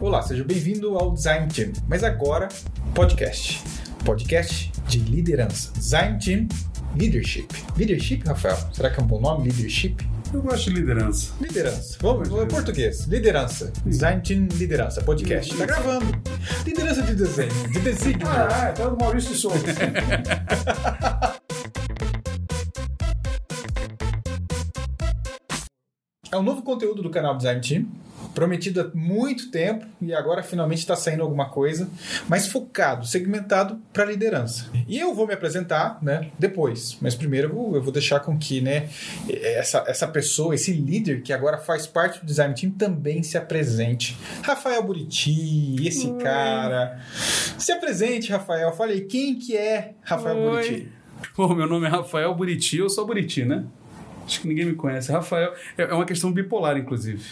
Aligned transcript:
Olá, 0.00 0.22
seja 0.22 0.44
bem-vindo 0.44 0.96
ao 0.96 1.12
Design 1.12 1.48
Team, 1.48 1.72
mas 1.88 2.04
agora 2.04 2.46
podcast. 2.94 3.60
Podcast 4.04 4.70
de 4.86 5.00
liderança. 5.00 5.72
Design 5.72 6.18
Team 6.20 6.48
Leadership. 6.96 7.48
Leadership, 7.76 8.22
Rafael? 8.24 8.56
Será 8.72 8.90
que 8.90 9.00
é 9.00 9.02
um 9.02 9.06
bom 9.06 9.20
nome? 9.20 9.48
Leadership? 9.48 9.96
Eu 10.32 10.40
gosto 10.40 10.70
de 10.70 10.76
liderança. 10.76 11.32
Liderança. 11.40 11.98
Vamos, 12.00 12.28
vamos 12.28 12.44
em 12.44 12.48
português. 12.48 13.06
Liderança. 13.06 13.72
Design 13.84 14.22
Team 14.22 14.46
Liderança. 14.52 15.02
Podcast. 15.02 15.56
Tá 15.56 15.66
gravando. 15.66 16.06
Liderança 16.64 17.02
de 17.02 17.14
desenho. 17.16 17.68
De 17.72 17.80
design. 17.80 18.22
Ah, 18.24 18.68
é 18.68 18.72
do 18.72 18.96
Maurício 18.96 19.32
de 19.32 19.36
Souza. 19.36 19.58
É 26.30 26.36
um 26.36 26.42
novo 26.42 26.62
conteúdo 26.62 27.02
do 27.02 27.08
canal 27.08 27.38
Design 27.38 27.60
Team, 27.60 27.86
prometido 28.38 28.80
há 28.80 28.90
muito 28.96 29.50
tempo 29.50 29.84
e 30.00 30.14
agora 30.14 30.44
finalmente 30.44 30.78
está 30.78 30.94
saindo 30.94 31.24
alguma 31.24 31.48
coisa, 31.48 31.90
mas 32.28 32.46
focado, 32.46 33.04
segmentado 33.04 33.80
para 33.92 34.04
liderança. 34.04 34.66
E 34.86 34.96
eu 34.96 35.12
vou 35.12 35.26
me 35.26 35.34
apresentar, 35.34 35.98
né, 36.00 36.30
depois, 36.38 36.96
mas 37.00 37.16
primeiro 37.16 37.48
eu 37.48 37.52
vou, 37.52 37.74
eu 37.74 37.82
vou 37.82 37.92
deixar 37.92 38.20
com 38.20 38.38
que, 38.38 38.60
né, 38.60 38.88
essa, 39.28 39.82
essa 39.88 40.06
pessoa, 40.06 40.54
esse 40.54 40.72
líder 40.72 41.22
que 41.22 41.32
agora 41.32 41.58
faz 41.58 41.84
parte 41.84 42.20
do 42.20 42.26
Design 42.26 42.54
Team 42.54 42.70
também 42.70 43.24
se 43.24 43.36
apresente. 43.36 44.16
Rafael 44.42 44.84
Buriti, 44.84 45.84
esse 45.84 46.08
Oi. 46.08 46.22
cara. 46.22 47.00
Se 47.58 47.72
apresente, 47.72 48.30
Rafael. 48.30 48.72
Falei, 48.72 49.00
quem 49.00 49.36
que 49.36 49.56
é 49.56 49.94
Rafael 50.02 50.36
Oi. 50.36 50.62
Buriti? 50.62 50.92
Pô, 51.34 51.52
meu 51.56 51.66
nome 51.66 51.86
é 51.86 51.88
Rafael 51.88 52.32
Buriti, 52.36 52.76
eu 52.78 52.88
sou 52.88 53.04
Buriti, 53.04 53.44
né? 53.44 53.64
Acho 54.24 54.42
que 54.42 54.46
ninguém 54.46 54.66
me 54.66 54.74
conhece. 54.74 55.10
Rafael 55.10 55.54
é 55.76 55.82
é 55.82 55.94
uma 55.94 56.04
questão 56.04 56.30
bipolar, 56.30 56.76
inclusive. 56.76 57.24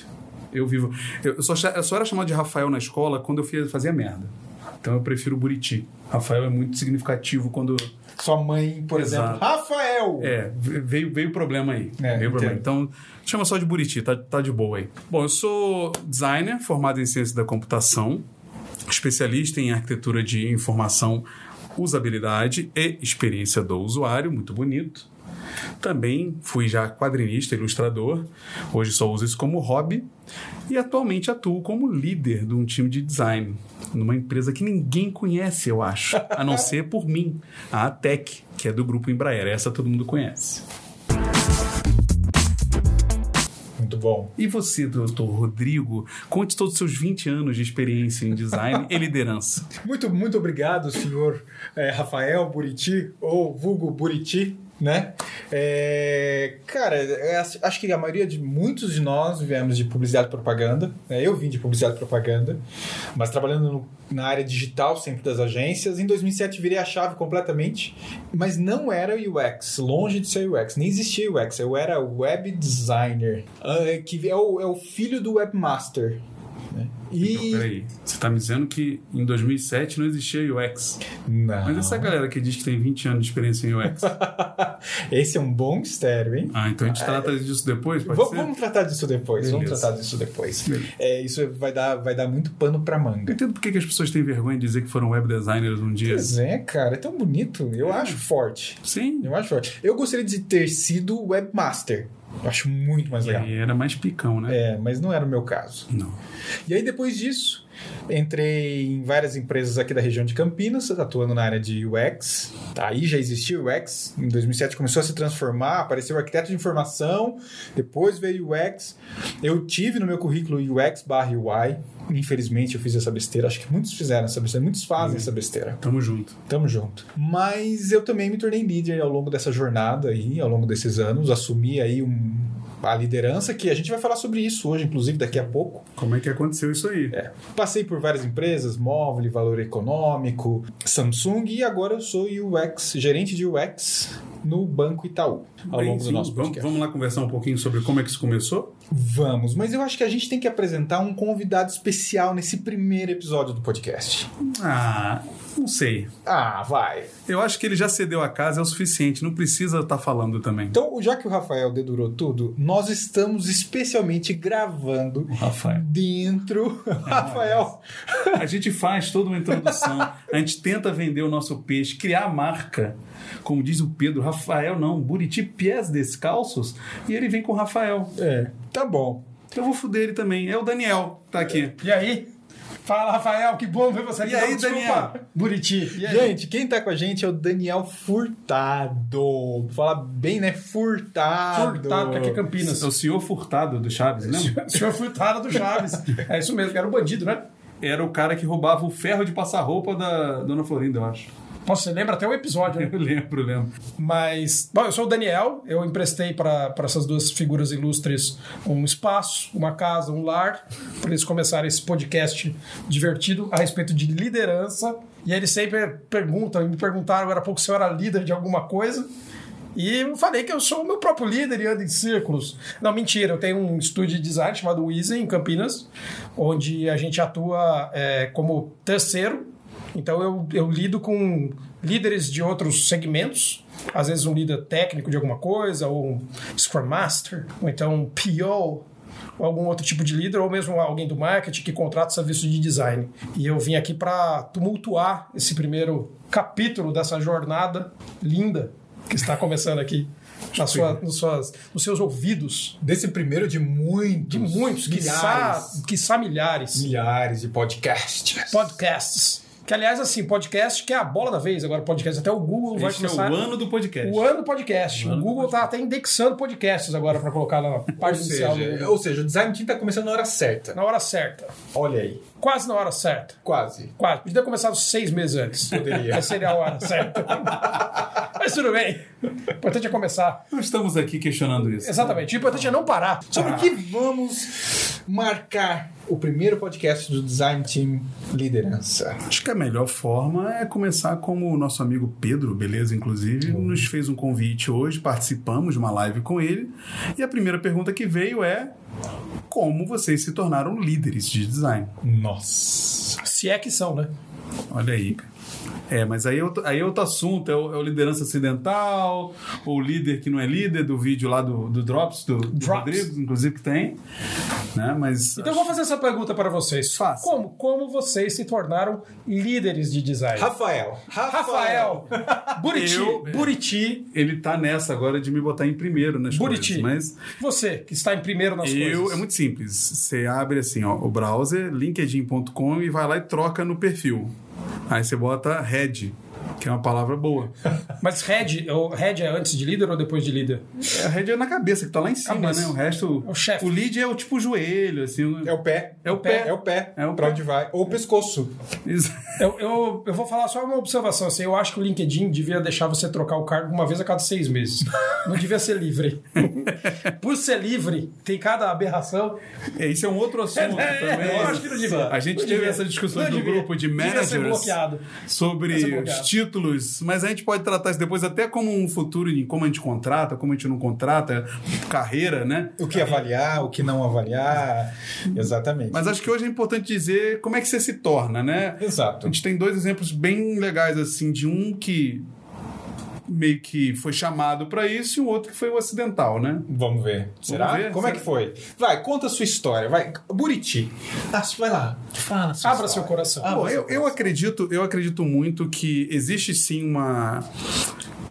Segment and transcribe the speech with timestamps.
[0.56, 0.92] Eu vivo.
[1.22, 4.26] Eu só, eu só era chamado de Rafael na escola quando eu fazia merda.
[4.80, 5.86] Então eu prefiro Buriti.
[6.10, 7.76] Rafael é muito significativo quando.
[8.20, 9.30] Sua mãe, por Exato.
[9.30, 9.46] exemplo.
[9.46, 10.20] Rafael!
[10.22, 11.90] É, veio, veio o problema aí.
[12.02, 12.54] É, veio problema.
[12.54, 12.88] Então,
[13.24, 14.88] chama só de Buriti, tá, tá de boa aí.
[15.10, 18.22] Bom, eu sou designer, formado em ciência da computação,
[18.88, 21.24] especialista em arquitetura de informação,
[21.76, 25.08] usabilidade e experiência do usuário, muito bonito.
[25.80, 28.24] Também fui já quadrinista, ilustrador.
[28.72, 30.04] Hoje só uso isso como hobby.
[30.68, 33.54] E atualmente atuo como líder de um time de design.
[33.94, 36.16] Numa empresa que ninguém conhece, eu acho.
[36.30, 37.40] A não ser por mim.
[37.70, 39.46] A ATEC, que é do grupo Embraer.
[39.46, 40.62] Essa todo mundo conhece.
[43.78, 44.32] Muito bom.
[44.36, 48.98] E você, doutor Rodrigo, conte todos os seus 20 anos de experiência em design e
[48.98, 49.66] liderança.
[49.84, 51.44] Muito, muito obrigado, senhor
[51.76, 55.14] eh, Rafael Buriti, ou vulgo Buriti, né?
[55.50, 60.30] É, cara, é, acho que a maioria de muitos de nós viemos de publicidade e
[60.30, 60.90] propaganda.
[61.08, 61.22] né?
[61.26, 62.58] Eu vim de publicidade e propaganda,
[63.14, 65.98] mas trabalhando no- na área digital sempre das agências.
[65.98, 67.96] Em 2007 virei a chave completamente,
[68.32, 71.58] mas não era UX, longe de ser UX, nem existia UX.
[71.58, 76.20] Eu era web designer, ah, que é o, é o filho do webmaster.
[77.10, 77.84] E Então, peraí.
[78.04, 80.98] Você tá me dizendo que em 2007 não existia UX.
[81.28, 81.64] não.
[81.64, 84.02] Mas essa galera que diz que tem 20 anos de experiência em UX.
[85.10, 86.50] Esse é um bom mistério, hein?
[86.54, 88.36] Ah, então a gente trata disso depois, pode Vamos, ser?
[88.36, 89.50] vamos tratar disso depois.
[89.50, 89.80] Vamos Beleza.
[89.82, 90.64] tratar disso depois.
[90.98, 93.32] É, isso vai dar, vai dar muito pano pra Eu manga.
[93.32, 95.92] entendo por que que as pessoas têm vergonha de dizer que foram web designers um
[95.92, 96.14] dia.
[96.14, 97.70] Pois é, cara, é tão bonito.
[97.74, 98.76] Eu acho forte.
[98.82, 99.20] Sim.
[99.24, 99.78] Eu acho forte.
[99.82, 102.08] Eu gostaria de ter sido webmaster.
[102.42, 103.42] Eu acho muito mais E legal.
[103.42, 104.56] aí era mais picão, né?
[104.56, 105.86] É, mas não era o meu caso.
[105.90, 106.12] Não.
[106.68, 107.65] E aí, depois disso,
[108.10, 112.52] entrei em várias empresas aqui da região de Campinas, atuando na área de UX.
[112.78, 114.14] Aí já existia o UX.
[114.18, 117.38] Em 2007 começou a se transformar, apareceu o arquiteto de informação,
[117.74, 118.96] depois veio o UX.
[119.42, 121.76] Eu tive no meu currículo UX barra UI.
[122.10, 123.48] Infelizmente eu fiz essa besteira.
[123.48, 124.62] Acho que muitos fizeram essa besteira.
[124.62, 125.78] Muitos fazem essa besteira.
[125.80, 126.34] Tamo junto.
[126.48, 127.06] Tamo junto.
[127.16, 131.30] Mas eu também me tornei líder ao longo dessa jornada aí, ao longo desses anos.
[131.30, 132.36] Assumi aí um,
[132.92, 135.84] a liderança, que a gente vai falar sobre isso hoje, inclusive daqui a pouco.
[135.94, 137.10] Como é que aconteceu isso aí?
[137.12, 137.32] É.
[137.54, 143.46] Passei por várias empresas, Móvel, Valor Econômico, Samsung e agora eu sou UX, gerente de
[143.46, 146.62] UX no Banco Itaú, ao Bem, longo do sim, nosso vamos, podcast.
[146.62, 148.74] vamos lá conversar um pouquinho sobre como é que isso começou?
[148.90, 153.10] Vamos, mas eu acho que a gente tem que apresentar um convidado especial nesse primeiro
[153.12, 154.30] episódio do podcast.
[154.62, 155.22] Ah,
[155.58, 156.06] não sei.
[156.24, 157.04] Ah, vai.
[157.28, 160.38] Eu acho que ele já cedeu a casa, é o suficiente, não precisa estar falando
[160.40, 160.68] também.
[160.68, 165.80] Então, já que o Rafael dedurou tudo, nós estamos especialmente gravando Rafael.
[165.84, 166.82] dentro.
[167.04, 167.80] Rafael,
[168.38, 170.00] A gente faz toda uma introdução,
[170.32, 172.96] a gente tenta vender o nosso peixe, criar a marca.
[173.42, 176.76] Como diz o Pedro, Rafael não, Buriti Pies Descalços,
[177.08, 178.08] e ele vem com o Rafael.
[178.18, 179.24] é, tá bom.
[179.48, 180.50] Então eu vou fuder ele também.
[180.50, 181.72] É o Daniel, tá aqui.
[181.82, 182.28] E aí?
[182.84, 184.32] Fala, Rafael, que bom ver você aqui.
[184.32, 185.12] E aí, desculpa, Daniel?
[185.34, 185.98] Buriti.
[185.98, 186.14] E aí?
[186.28, 189.66] Gente, quem tá com a gente é o Daniel Furtado.
[189.70, 190.52] Fala bem, né?
[190.52, 191.80] Furtado.
[191.80, 192.82] Furtado, que aqui é Campinas.
[192.82, 194.26] É o senhor Furtado do Chaves?
[194.26, 195.94] O senhor Furtado do Chaves.
[196.28, 197.42] É isso mesmo, que era o bandido, né?
[197.80, 201.28] Era o cara que roubava o ferro de passar roupa da Dona Florinda, eu acho.
[201.66, 202.88] Nossa, você lembra até o episódio, né?
[202.92, 203.72] Eu lembro, lembro.
[203.98, 209.50] Mas, bom, eu sou o Daniel, eu emprestei para essas duas figuras ilustres um espaço,
[209.52, 210.66] uma casa, um lar,
[211.00, 212.54] para eles começarem esse podcast
[212.88, 214.96] divertido a respeito de liderança.
[215.24, 218.68] E eles sempre perguntam, me perguntaram agora há pouco se eu era líder de alguma
[218.68, 219.08] coisa.
[219.74, 222.56] E eu falei que eu sou o meu próprio líder e ando em círculos.
[222.80, 225.88] Não, mentira, eu tenho um estúdio de design chamado Weezy, em Campinas,
[226.36, 229.55] onde a gente atua é, como terceiro.
[229.96, 231.50] Então eu, eu lido com
[231.82, 233.64] líderes de outros segmentos,
[233.94, 236.20] às vezes um líder técnico de alguma coisa, ou um
[236.56, 238.84] Scrum Master, ou então um PO,
[239.38, 242.58] ou algum outro tipo de líder, ou mesmo alguém do marketing que contrata serviço de
[242.58, 243.08] design.
[243.34, 248.72] E eu vim aqui para tumultuar esse primeiro capítulo dessa jornada linda
[249.08, 250.06] que está começando aqui.
[250.56, 252.78] Na sua, nos, suas, nos seus ouvidos.
[252.82, 254.28] Desse primeiro de muitos.
[254.28, 255.64] De muitos, milhares.
[255.64, 256.82] quiçá, quiçá milhares.
[256.82, 258.50] Milhares de podcasts.
[258.50, 259.45] Podcasts.
[259.66, 262.20] Que, aliás, assim, podcast que é a bola da vez agora, podcast.
[262.20, 263.32] Até o Google vai Esse é começar.
[263.32, 264.12] o ano do podcast.
[264.16, 265.08] O ano do podcast.
[265.08, 268.56] O ano o Google tá até indexando podcasts agora para colocar na Ou parte inicial.
[268.56, 270.72] do ou seja, o design team tá começando na hora certa.
[270.72, 271.48] Na hora certa.
[271.74, 272.22] Olha aí.
[272.40, 273.34] Quase na hora certa.
[273.42, 273.88] Quase.
[273.98, 274.22] Quase.
[274.22, 275.68] Podia ter começado seis meses antes.
[275.68, 276.14] Poderia.
[276.14, 277.24] Mas seria a hora certa.
[278.38, 279.00] Mas tudo bem.
[279.26, 280.46] O importante é começar.
[280.50, 281.88] Não estamos aqui questionando isso.
[281.88, 282.34] Exatamente.
[282.34, 283.20] O importante é não parar.
[283.30, 283.56] Sobre Ah.
[283.56, 288.00] o que vamos marcar o primeiro podcast do Design Team
[288.32, 289.16] Liderança?
[289.26, 292.94] Acho que a melhor forma é começar como o nosso amigo Pedro, beleza?
[292.94, 296.70] Inclusive, nos fez um convite hoje, participamos de uma live com ele.
[297.18, 298.70] E a primeira pergunta que veio é:
[299.48, 301.86] como vocês se tornaram líderes de design?
[302.02, 303.24] Nossa.
[303.24, 304.08] Se é que são, né?
[304.70, 305.14] Olha aí.
[305.14, 305.35] cara.
[305.90, 309.34] É, mas aí é outro, aí é outro assunto, é o, é o liderança acidental,
[309.64, 312.48] ou o líder que não é líder, do vídeo lá do, do Drops, do, do
[312.50, 312.68] Drops.
[312.96, 313.96] Rodrigo, inclusive, que tem.
[314.74, 314.94] Né?
[314.98, 316.94] Mas Então eu vou fazer essa pergunta para vocês.
[316.94, 317.22] Faça.
[317.24, 320.38] Como, como vocês se tornaram líderes de design?
[320.40, 320.98] Rafael.
[321.08, 322.08] Rafael,
[322.60, 326.80] Buriti, Eu- Buriti, ele tá nessa agora de me botar em primeiro nas Buriti.
[326.80, 329.12] coisas, mas você que está em primeiro nas Eu, coisas.
[329.12, 329.72] é muito simples.
[329.76, 334.28] Você abre assim, ó, o browser, linkedin.com e vai lá e troca no perfil.
[334.88, 336.14] Aí você bota head,
[336.60, 337.50] que é uma palavra boa.
[338.02, 340.60] Mas head, o head é antes de líder ou depois de líder?
[341.04, 342.60] A head é na cabeça, que tá lá em cima, Cabeça.
[342.62, 342.66] né?
[342.68, 343.24] O resto.
[343.26, 343.64] É o chefe.
[343.64, 345.42] O lead é o tipo joelho, assim.
[345.46, 345.94] É o pé.
[346.04, 346.44] É o pé.
[346.46, 346.92] É o pé.
[346.96, 347.32] É o pra pé.
[347.32, 347.68] onde vai.
[347.72, 348.50] Ou o pescoço.
[348.84, 349.12] Isso.
[349.40, 351.26] Eu, eu, eu vou falar só uma observação.
[351.28, 354.04] Assim, eu acho que o LinkedIn devia deixar você trocar o cargo uma vez a
[354.04, 354.84] cada seis meses.
[355.26, 356.22] Não devia ser livre.
[357.20, 359.38] Por ser livre, tem cada aberração.
[359.78, 361.36] É, isso é um outro assunto É, também.
[361.36, 362.08] eu acho que não devia.
[362.08, 362.70] A gente Não teve devia.
[362.70, 363.52] essa discussão Não no devia.
[363.52, 365.00] grupo de managers bloqueado.
[365.26, 366.24] sobre os bloqueado.
[366.46, 369.66] Títulos, mas a gente pode tratar isso depois até como um futuro em como a
[369.66, 371.46] gente contrata, como a gente não contrata,
[371.88, 372.70] carreira, né?
[372.80, 374.94] O que avaliar, o que não avaliar.
[375.34, 375.92] Exatamente.
[375.92, 378.76] Mas acho que hoje é importante dizer como é que você se torna, né?
[378.80, 379.26] A Exato.
[379.26, 382.22] gente tem dois exemplos bem legais, assim, de um que
[383.28, 386.60] meio que foi chamado para isso e o outro que foi o acidental, né?
[386.68, 387.30] Vamos ver.
[387.42, 387.72] Será?
[387.76, 388.18] ver, Como é será?
[388.20, 388.54] que foi?
[388.78, 389.88] Vai, conta a sua história.
[389.88, 390.12] Vai.
[390.32, 390.90] Buriti.
[391.32, 391.98] Ah, vai lá.
[392.12, 392.88] Fala sua Abra história.
[392.88, 393.44] seu coração.
[393.44, 394.06] Abra Bom, seu eu, eu coração.
[394.06, 397.42] acredito, eu acredito muito que existe sim uma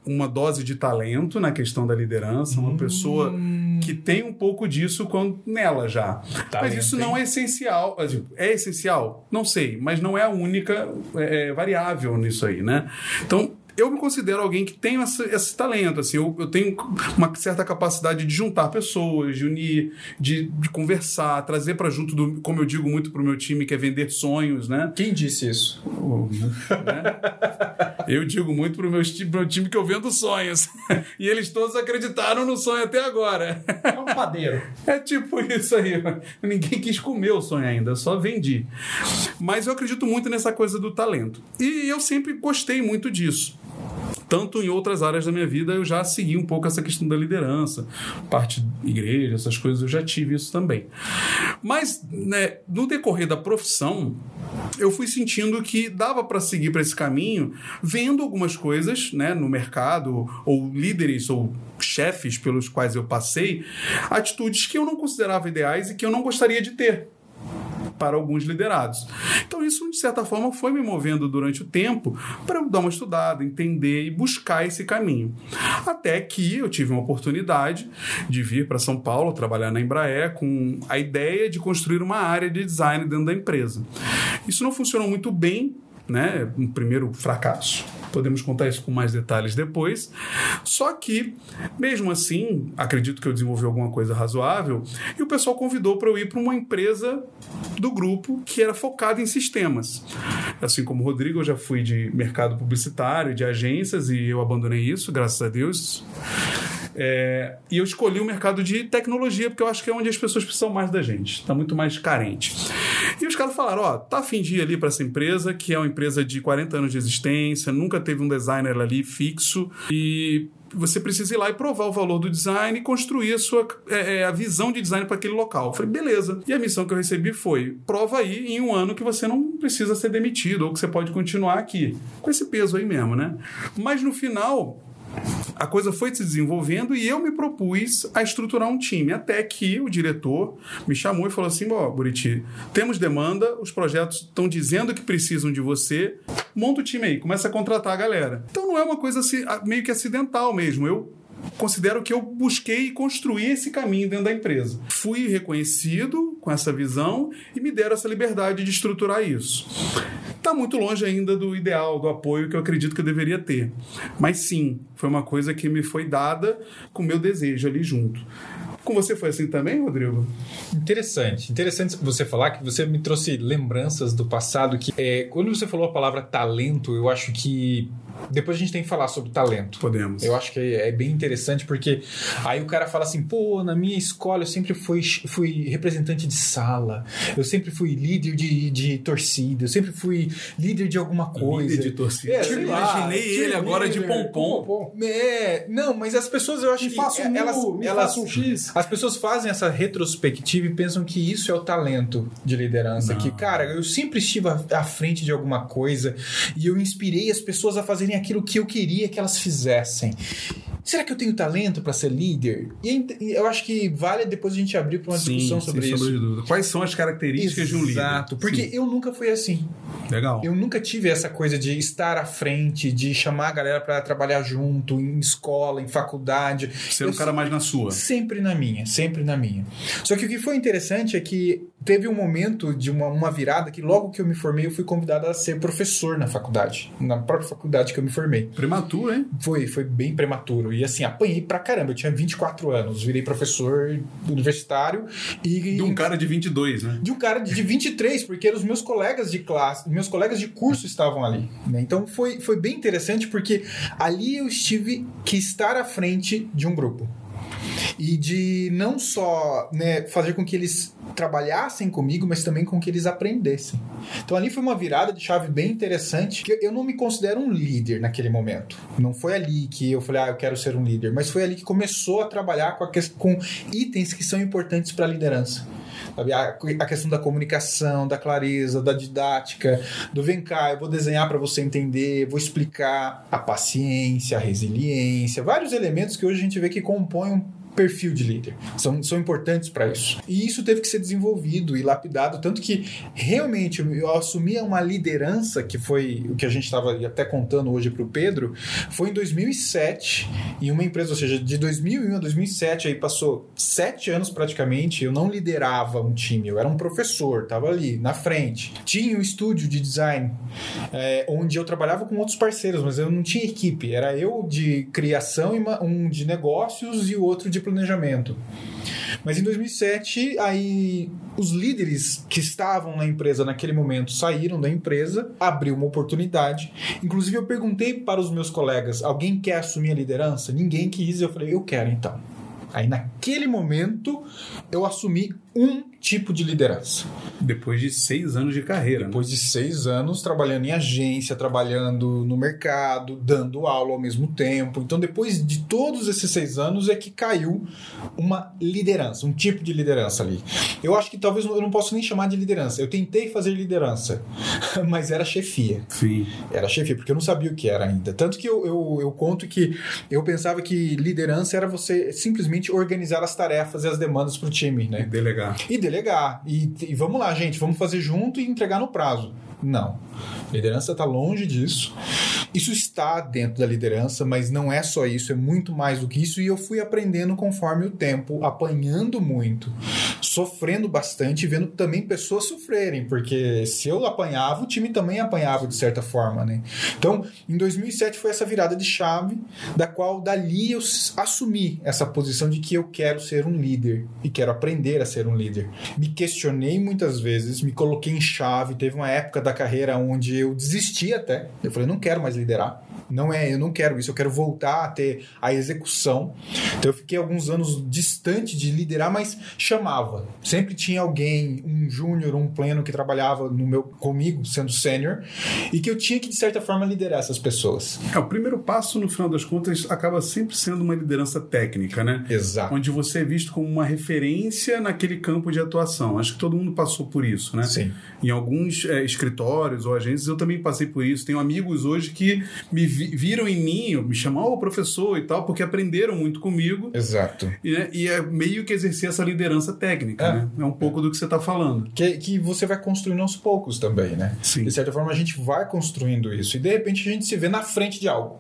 [0.06, 3.33] uma dose de talento na questão da liderança, uma pessoa
[3.81, 6.21] que tem um pouco disso quando nela já.
[6.53, 7.95] mas isso não é essencial.
[8.00, 9.27] assim, É essencial?
[9.31, 12.88] Não sei, mas não é a única é, é, variável nisso aí, né?
[13.25, 16.75] Então eu me considero alguém que tem essa- esse talento, assim, eu, eu tenho
[17.18, 22.39] uma certa capacidade de juntar pessoas, de unir, de, de conversar, trazer para junto do,
[22.42, 24.92] como eu digo muito pro meu time, que é vender sonhos, né?
[24.95, 25.81] Quem disse isso?
[25.88, 26.30] O-
[26.86, 27.19] né?
[28.07, 29.01] Eu digo muito pro meu,
[29.31, 30.68] meu time que eu vendo sonhos.
[31.19, 33.63] E eles todos acreditaram no sonho até agora.
[33.83, 34.62] É um padeiro.
[34.86, 35.94] É tipo isso aí.
[36.42, 38.66] Ninguém quis comer o sonho ainda, só vendi.
[39.39, 41.42] Mas eu acredito muito nessa coisa do talento.
[41.60, 43.57] E eu sempre gostei muito disso.
[44.27, 47.16] Tanto em outras áreas da minha vida eu já segui um pouco essa questão da
[47.16, 47.88] liderança,
[48.30, 50.88] parte igreja, essas coisas, eu já tive isso também.
[51.62, 54.16] Mas né, no decorrer da profissão,
[54.80, 59.48] eu fui sentindo que dava para seguir para esse caminho, vendo algumas coisas né, no
[59.48, 63.65] mercado, ou líderes ou chefes pelos quais eu passei,
[64.10, 67.10] atitudes que eu não considerava ideais e que eu não gostaria de ter
[67.98, 69.08] para alguns liderados.
[69.46, 73.44] Então isso de certa forma foi me movendo durante o tempo para dar uma estudada,
[73.44, 75.36] entender e buscar esse caminho.
[75.86, 77.90] Até que eu tive uma oportunidade
[78.30, 82.50] de vir para São Paulo trabalhar na Embraer com a ideia de construir uma área
[82.50, 83.86] de design dentro da empresa.
[84.48, 85.75] Isso não funcionou muito bem
[86.07, 86.47] né?
[86.57, 87.85] Um primeiro fracasso.
[88.12, 90.12] Podemos contar isso com mais detalhes depois.
[90.63, 91.35] Só que,
[91.77, 94.83] mesmo assim, acredito que eu desenvolvi alguma coisa razoável
[95.17, 97.24] e o pessoal convidou para eu ir para uma empresa
[97.77, 100.05] do grupo que era focada em sistemas.
[100.62, 104.81] Assim como o Rodrigo, eu já fui de mercado publicitário, de agências e eu abandonei
[104.81, 106.05] isso, graças a Deus.
[106.97, 110.17] É, e eu escolhi o mercado de tecnologia, porque eu acho que é onde as
[110.17, 111.41] pessoas precisam mais da gente.
[111.41, 112.53] Está muito mais carente.
[113.36, 115.88] Os caras falaram: ó, tá afim de ir ali para essa empresa, que é uma
[115.88, 121.34] empresa de 40 anos de existência, nunca teve um designer ali fixo, e você precisa
[121.34, 124.32] ir lá e provar o valor do design e construir a sua é, é, a
[124.32, 125.68] visão de design para aquele local.
[125.68, 126.39] Eu falei, beleza.
[126.48, 129.58] E a missão que eu recebi foi: prova aí em um ano que você não
[129.58, 131.98] precisa ser demitido ou que você pode continuar aqui.
[132.22, 133.36] Com esse peso aí mesmo, né?
[133.77, 134.82] Mas no final
[135.55, 139.13] a coisa foi se desenvolvendo e eu me propus a estruturar um time.
[139.13, 140.57] Até que o diretor
[140.88, 142.43] me chamou e falou assim: Ó, Buriti,
[142.74, 146.17] temos demanda, os projetos estão dizendo que precisam de você,
[146.53, 148.45] monta o time aí, começa a contratar a galera.
[148.51, 150.88] Então não é uma coisa assim, meio que acidental mesmo.
[150.88, 151.13] Eu
[151.58, 154.80] considero que eu busquei construir esse caminho dentro da empresa.
[154.90, 159.68] Fui reconhecido com essa visão e me deram essa liberdade de estruturar isso.
[160.36, 163.72] Está muito longe ainda do ideal, do apoio que eu acredito que eu deveria ter.
[164.20, 166.60] Mas sim, foi uma coisa que me foi dada
[166.94, 168.20] com meu desejo ali junto.
[168.86, 170.25] Com você foi assim também, Rodrigo?
[170.74, 171.51] Interessante.
[171.51, 175.88] Interessante você falar que você me trouxe lembranças do passado que é, quando você falou
[175.88, 177.92] a palavra talento, eu acho que
[178.30, 179.80] depois a gente tem que falar sobre talento.
[179.80, 180.24] Podemos.
[180.24, 182.01] Eu acho que é, bem interessante porque
[182.44, 186.34] aí o cara fala assim: pô, na minha escola eu sempre fui, fui representante de
[186.34, 191.70] sala, eu sempre fui líder de, de torcida, eu sempre fui líder de alguma coisa.
[191.70, 192.34] Líder de torcida.
[192.34, 194.94] É, eu imaginei ele agora de pompom.
[195.01, 196.96] É, não, mas as pessoas eu acho me que.
[196.96, 198.75] Faço um elas, me elas, um X.
[198.75, 203.13] As pessoas fazem essa retrospectiva e pensam que isso é o talento de liderança.
[203.13, 203.22] Não.
[203.22, 206.13] Que, cara, eu sempre estive à frente de alguma coisa
[206.58, 210.13] e eu inspirei as pessoas a fazerem aquilo que eu queria que elas fizessem.
[210.86, 212.70] Será que eu tenho talento para ser líder?
[212.84, 215.98] E eu acho que vale depois a gente abrir para uma Sim, discussão sobre isso.
[215.98, 218.00] Sobre Quais são as características Exato, de um líder?
[218.00, 218.70] Exato, porque Sim.
[218.72, 219.68] eu nunca fui assim.
[220.12, 220.42] Legal.
[220.44, 224.44] Eu nunca tive essa coisa de estar à frente, de chamar a galera para trabalhar
[224.44, 226.70] junto, em escola, em faculdade.
[226.92, 227.89] Ser um cara mais na sua.
[227.89, 229.65] Sempre na minha, sempre na minha.
[230.04, 233.70] Só que o que foi interessante é que teve um momento de uma, uma virada
[233.70, 237.18] que logo que eu me formei eu fui convidado a ser professor na faculdade, na
[237.18, 238.48] própria faculdade que eu me formei.
[238.48, 239.27] Prematuro, hein?
[239.39, 240.74] Foi, foi bem prematuro.
[240.74, 241.92] E assim, apanhei pra caramba.
[241.92, 245.06] Eu tinha 24 anos, virei professor universitário
[245.44, 245.75] e.
[245.75, 247.00] De um cara de 22, né?
[247.01, 250.88] De um cara de 23, porque os meus colegas de classe, meus colegas de curso
[250.88, 251.50] estavam ali.
[251.68, 251.82] Né?
[251.82, 253.63] Então foi, foi bem interessante porque
[254.00, 257.08] ali eu estive que estar à frente de um grupo
[257.98, 262.89] e de não só né, fazer com que eles trabalhassem comigo, mas também com que
[262.89, 263.79] eles aprendessem.
[264.24, 267.51] Então ali foi uma virada de chave bem interessante, que eu não me considero um
[267.51, 268.77] líder naquele momento.
[269.00, 271.55] Não foi ali que eu falei, ah, eu quero ser um líder, mas foi ali
[271.55, 273.38] que começou a trabalhar com, a que, com
[273.72, 275.65] itens que são importantes para a liderança.
[276.79, 279.81] A, questão da comunicação, da clareza, da didática,
[280.13, 285.43] do vem cá, eu vou desenhar para você entender, vou explicar a paciência, a resiliência,
[285.43, 287.43] vários elementos que hoje a gente vê que compõem
[287.75, 288.55] perfil de líder.
[288.77, 290.20] São, são importantes para isso.
[290.27, 295.62] E isso teve que ser desenvolvido e lapidado, tanto que realmente eu assumi uma liderança,
[295.62, 298.53] que foi o que a gente estava até contando hoje para o Pedro,
[298.89, 300.29] foi em 2007,
[300.62, 305.12] em uma empresa, ou seja, de 2001 a 2007, aí passou sete anos praticamente, eu
[305.12, 308.74] não liderava um time, eu era um professor, estava ali na frente.
[308.86, 310.32] Tinha um estúdio de design,
[310.94, 314.84] é, onde eu trabalhava com outros parceiros, mas eu não tinha equipe, era eu de
[314.94, 318.38] criação, um de negócios e o outro de planejamento.
[319.24, 325.31] Mas em 2007, aí os líderes que estavam na empresa naquele momento saíram da empresa,
[325.39, 326.72] abriu uma oportunidade.
[327.03, 330.51] Inclusive eu perguntei para os meus colegas: alguém quer assumir a liderança?
[330.51, 332.19] Ninguém quis, eu falei: eu quero então.
[332.74, 334.24] Aí naquele momento
[334.72, 337.05] eu assumi um tipo de liderança.
[337.39, 339.01] Depois de seis anos de carreira.
[339.01, 339.05] Né?
[339.07, 339.33] Depois né?
[339.33, 344.81] de seis anos trabalhando em agência, trabalhando no mercado, dando aula ao mesmo tempo.
[344.81, 347.65] Então, depois de todos esses seis anos, é que caiu
[348.17, 350.43] uma liderança, um tipo de liderança ali.
[350.83, 352.81] Eu acho que talvez eu não posso nem chamar de liderança.
[352.81, 354.21] Eu tentei fazer liderança,
[354.88, 355.81] mas era chefia.
[355.88, 356.27] Sim.
[356.51, 358.13] Era chefia, porque eu não sabia o que era ainda.
[358.13, 359.75] Tanto que eu, eu, eu conto que
[360.12, 364.51] eu pensava que liderança era você simplesmente organizar as tarefas e as demandas para o
[364.51, 365.01] time, né?
[365.01, 365.05] E
[365.54, 365.72] delegar.
[365.72, 366.42] E delegar.
[366.46, 369.34] E, e vamos lá, gente, vamos fazer junto e entregar no prazo.
[369.65, 369.98] Não.
[370.53, 371.91] Liderança está longe disso.
[372.53, 376.22] Isso está dentro da liderança, mas não é só isso, é muito mais do que
[376.22, 376.39] isso.
[376.39, 379.74] E eu fui aprendendo conforme o tempo, apanhando muito,
[380.22, 385.75] sofrendo bastante, vendo também pessoas sofrerem, porque se eu apanhava, o time também apanhava de
[385.75, 386.62] certa forma, né?
[386.98, 389.38] Então, em 2007 foi essa virada de chave,
[389.75, 390.79] da qual dali eu
[391.17, 395.27] assumi essa posição de que eu quero ser um líder e quero aprender a ser
[395.27, 395.69] um líder.
[395.98, 398.75] Me questionei muitas vezes, me coloquei em chave.
[398.75, 401.47] Teve uma época da carreira onde eu desisti até.
[401.63, 402.85] Eu falei, não quero mais liderar.
[403.09, 406.33] Não é, eu não quero isso, eu quero voltar a ter a execução.
[406.77, 410.27] Então eu fiquei alguns anos distante de liderar, mas chamava.
[410.43, 415.24] Sempre tinha alguém, um júnior, um pleno que trabalhava no meu comigo, sendo sênior,
[415.71, 418.00] e que eu tinha que de certa forma liderar essas pessoas.
[418.13, 422.25] É, o primeiro passo no final das contas acaba sempre sendo uma liderança técnica, né?
[422.29, 422.74] Exato.
[422.74, 426.17] Onde você é visto como uma referência naquele campo de atuação.
[426.17, 427.63] Acho que todo mundo passou por isso, né?
[427.63, 427.91] Sim.
[428.24, 431.25] Em alguns é, escritórios ou agências eu também passei por isso.
[431.25, 435.62] Tenho amigos hoje que me viram em mim, me chamam o professor e tal, porque
[435.64, 436.92] aprenderam muito comigo.
[436.94, 437.52] Exato.
[437.64, 440.34] E, né, e é meio que exercer essa liderança técnica, É.
[440.34, 440.50] né?
[440.60, 441.90] É um pouco do que você está falando.
[441.94, 444.36] Que, que você vai construindo aos poucos também, né?
[444.42, 444.64] Sim.
[444.64, 446.58] De certa forma, a gente vai construindo isso.
[446.58, 448.40] E de repente a gente se vê na frente de algo.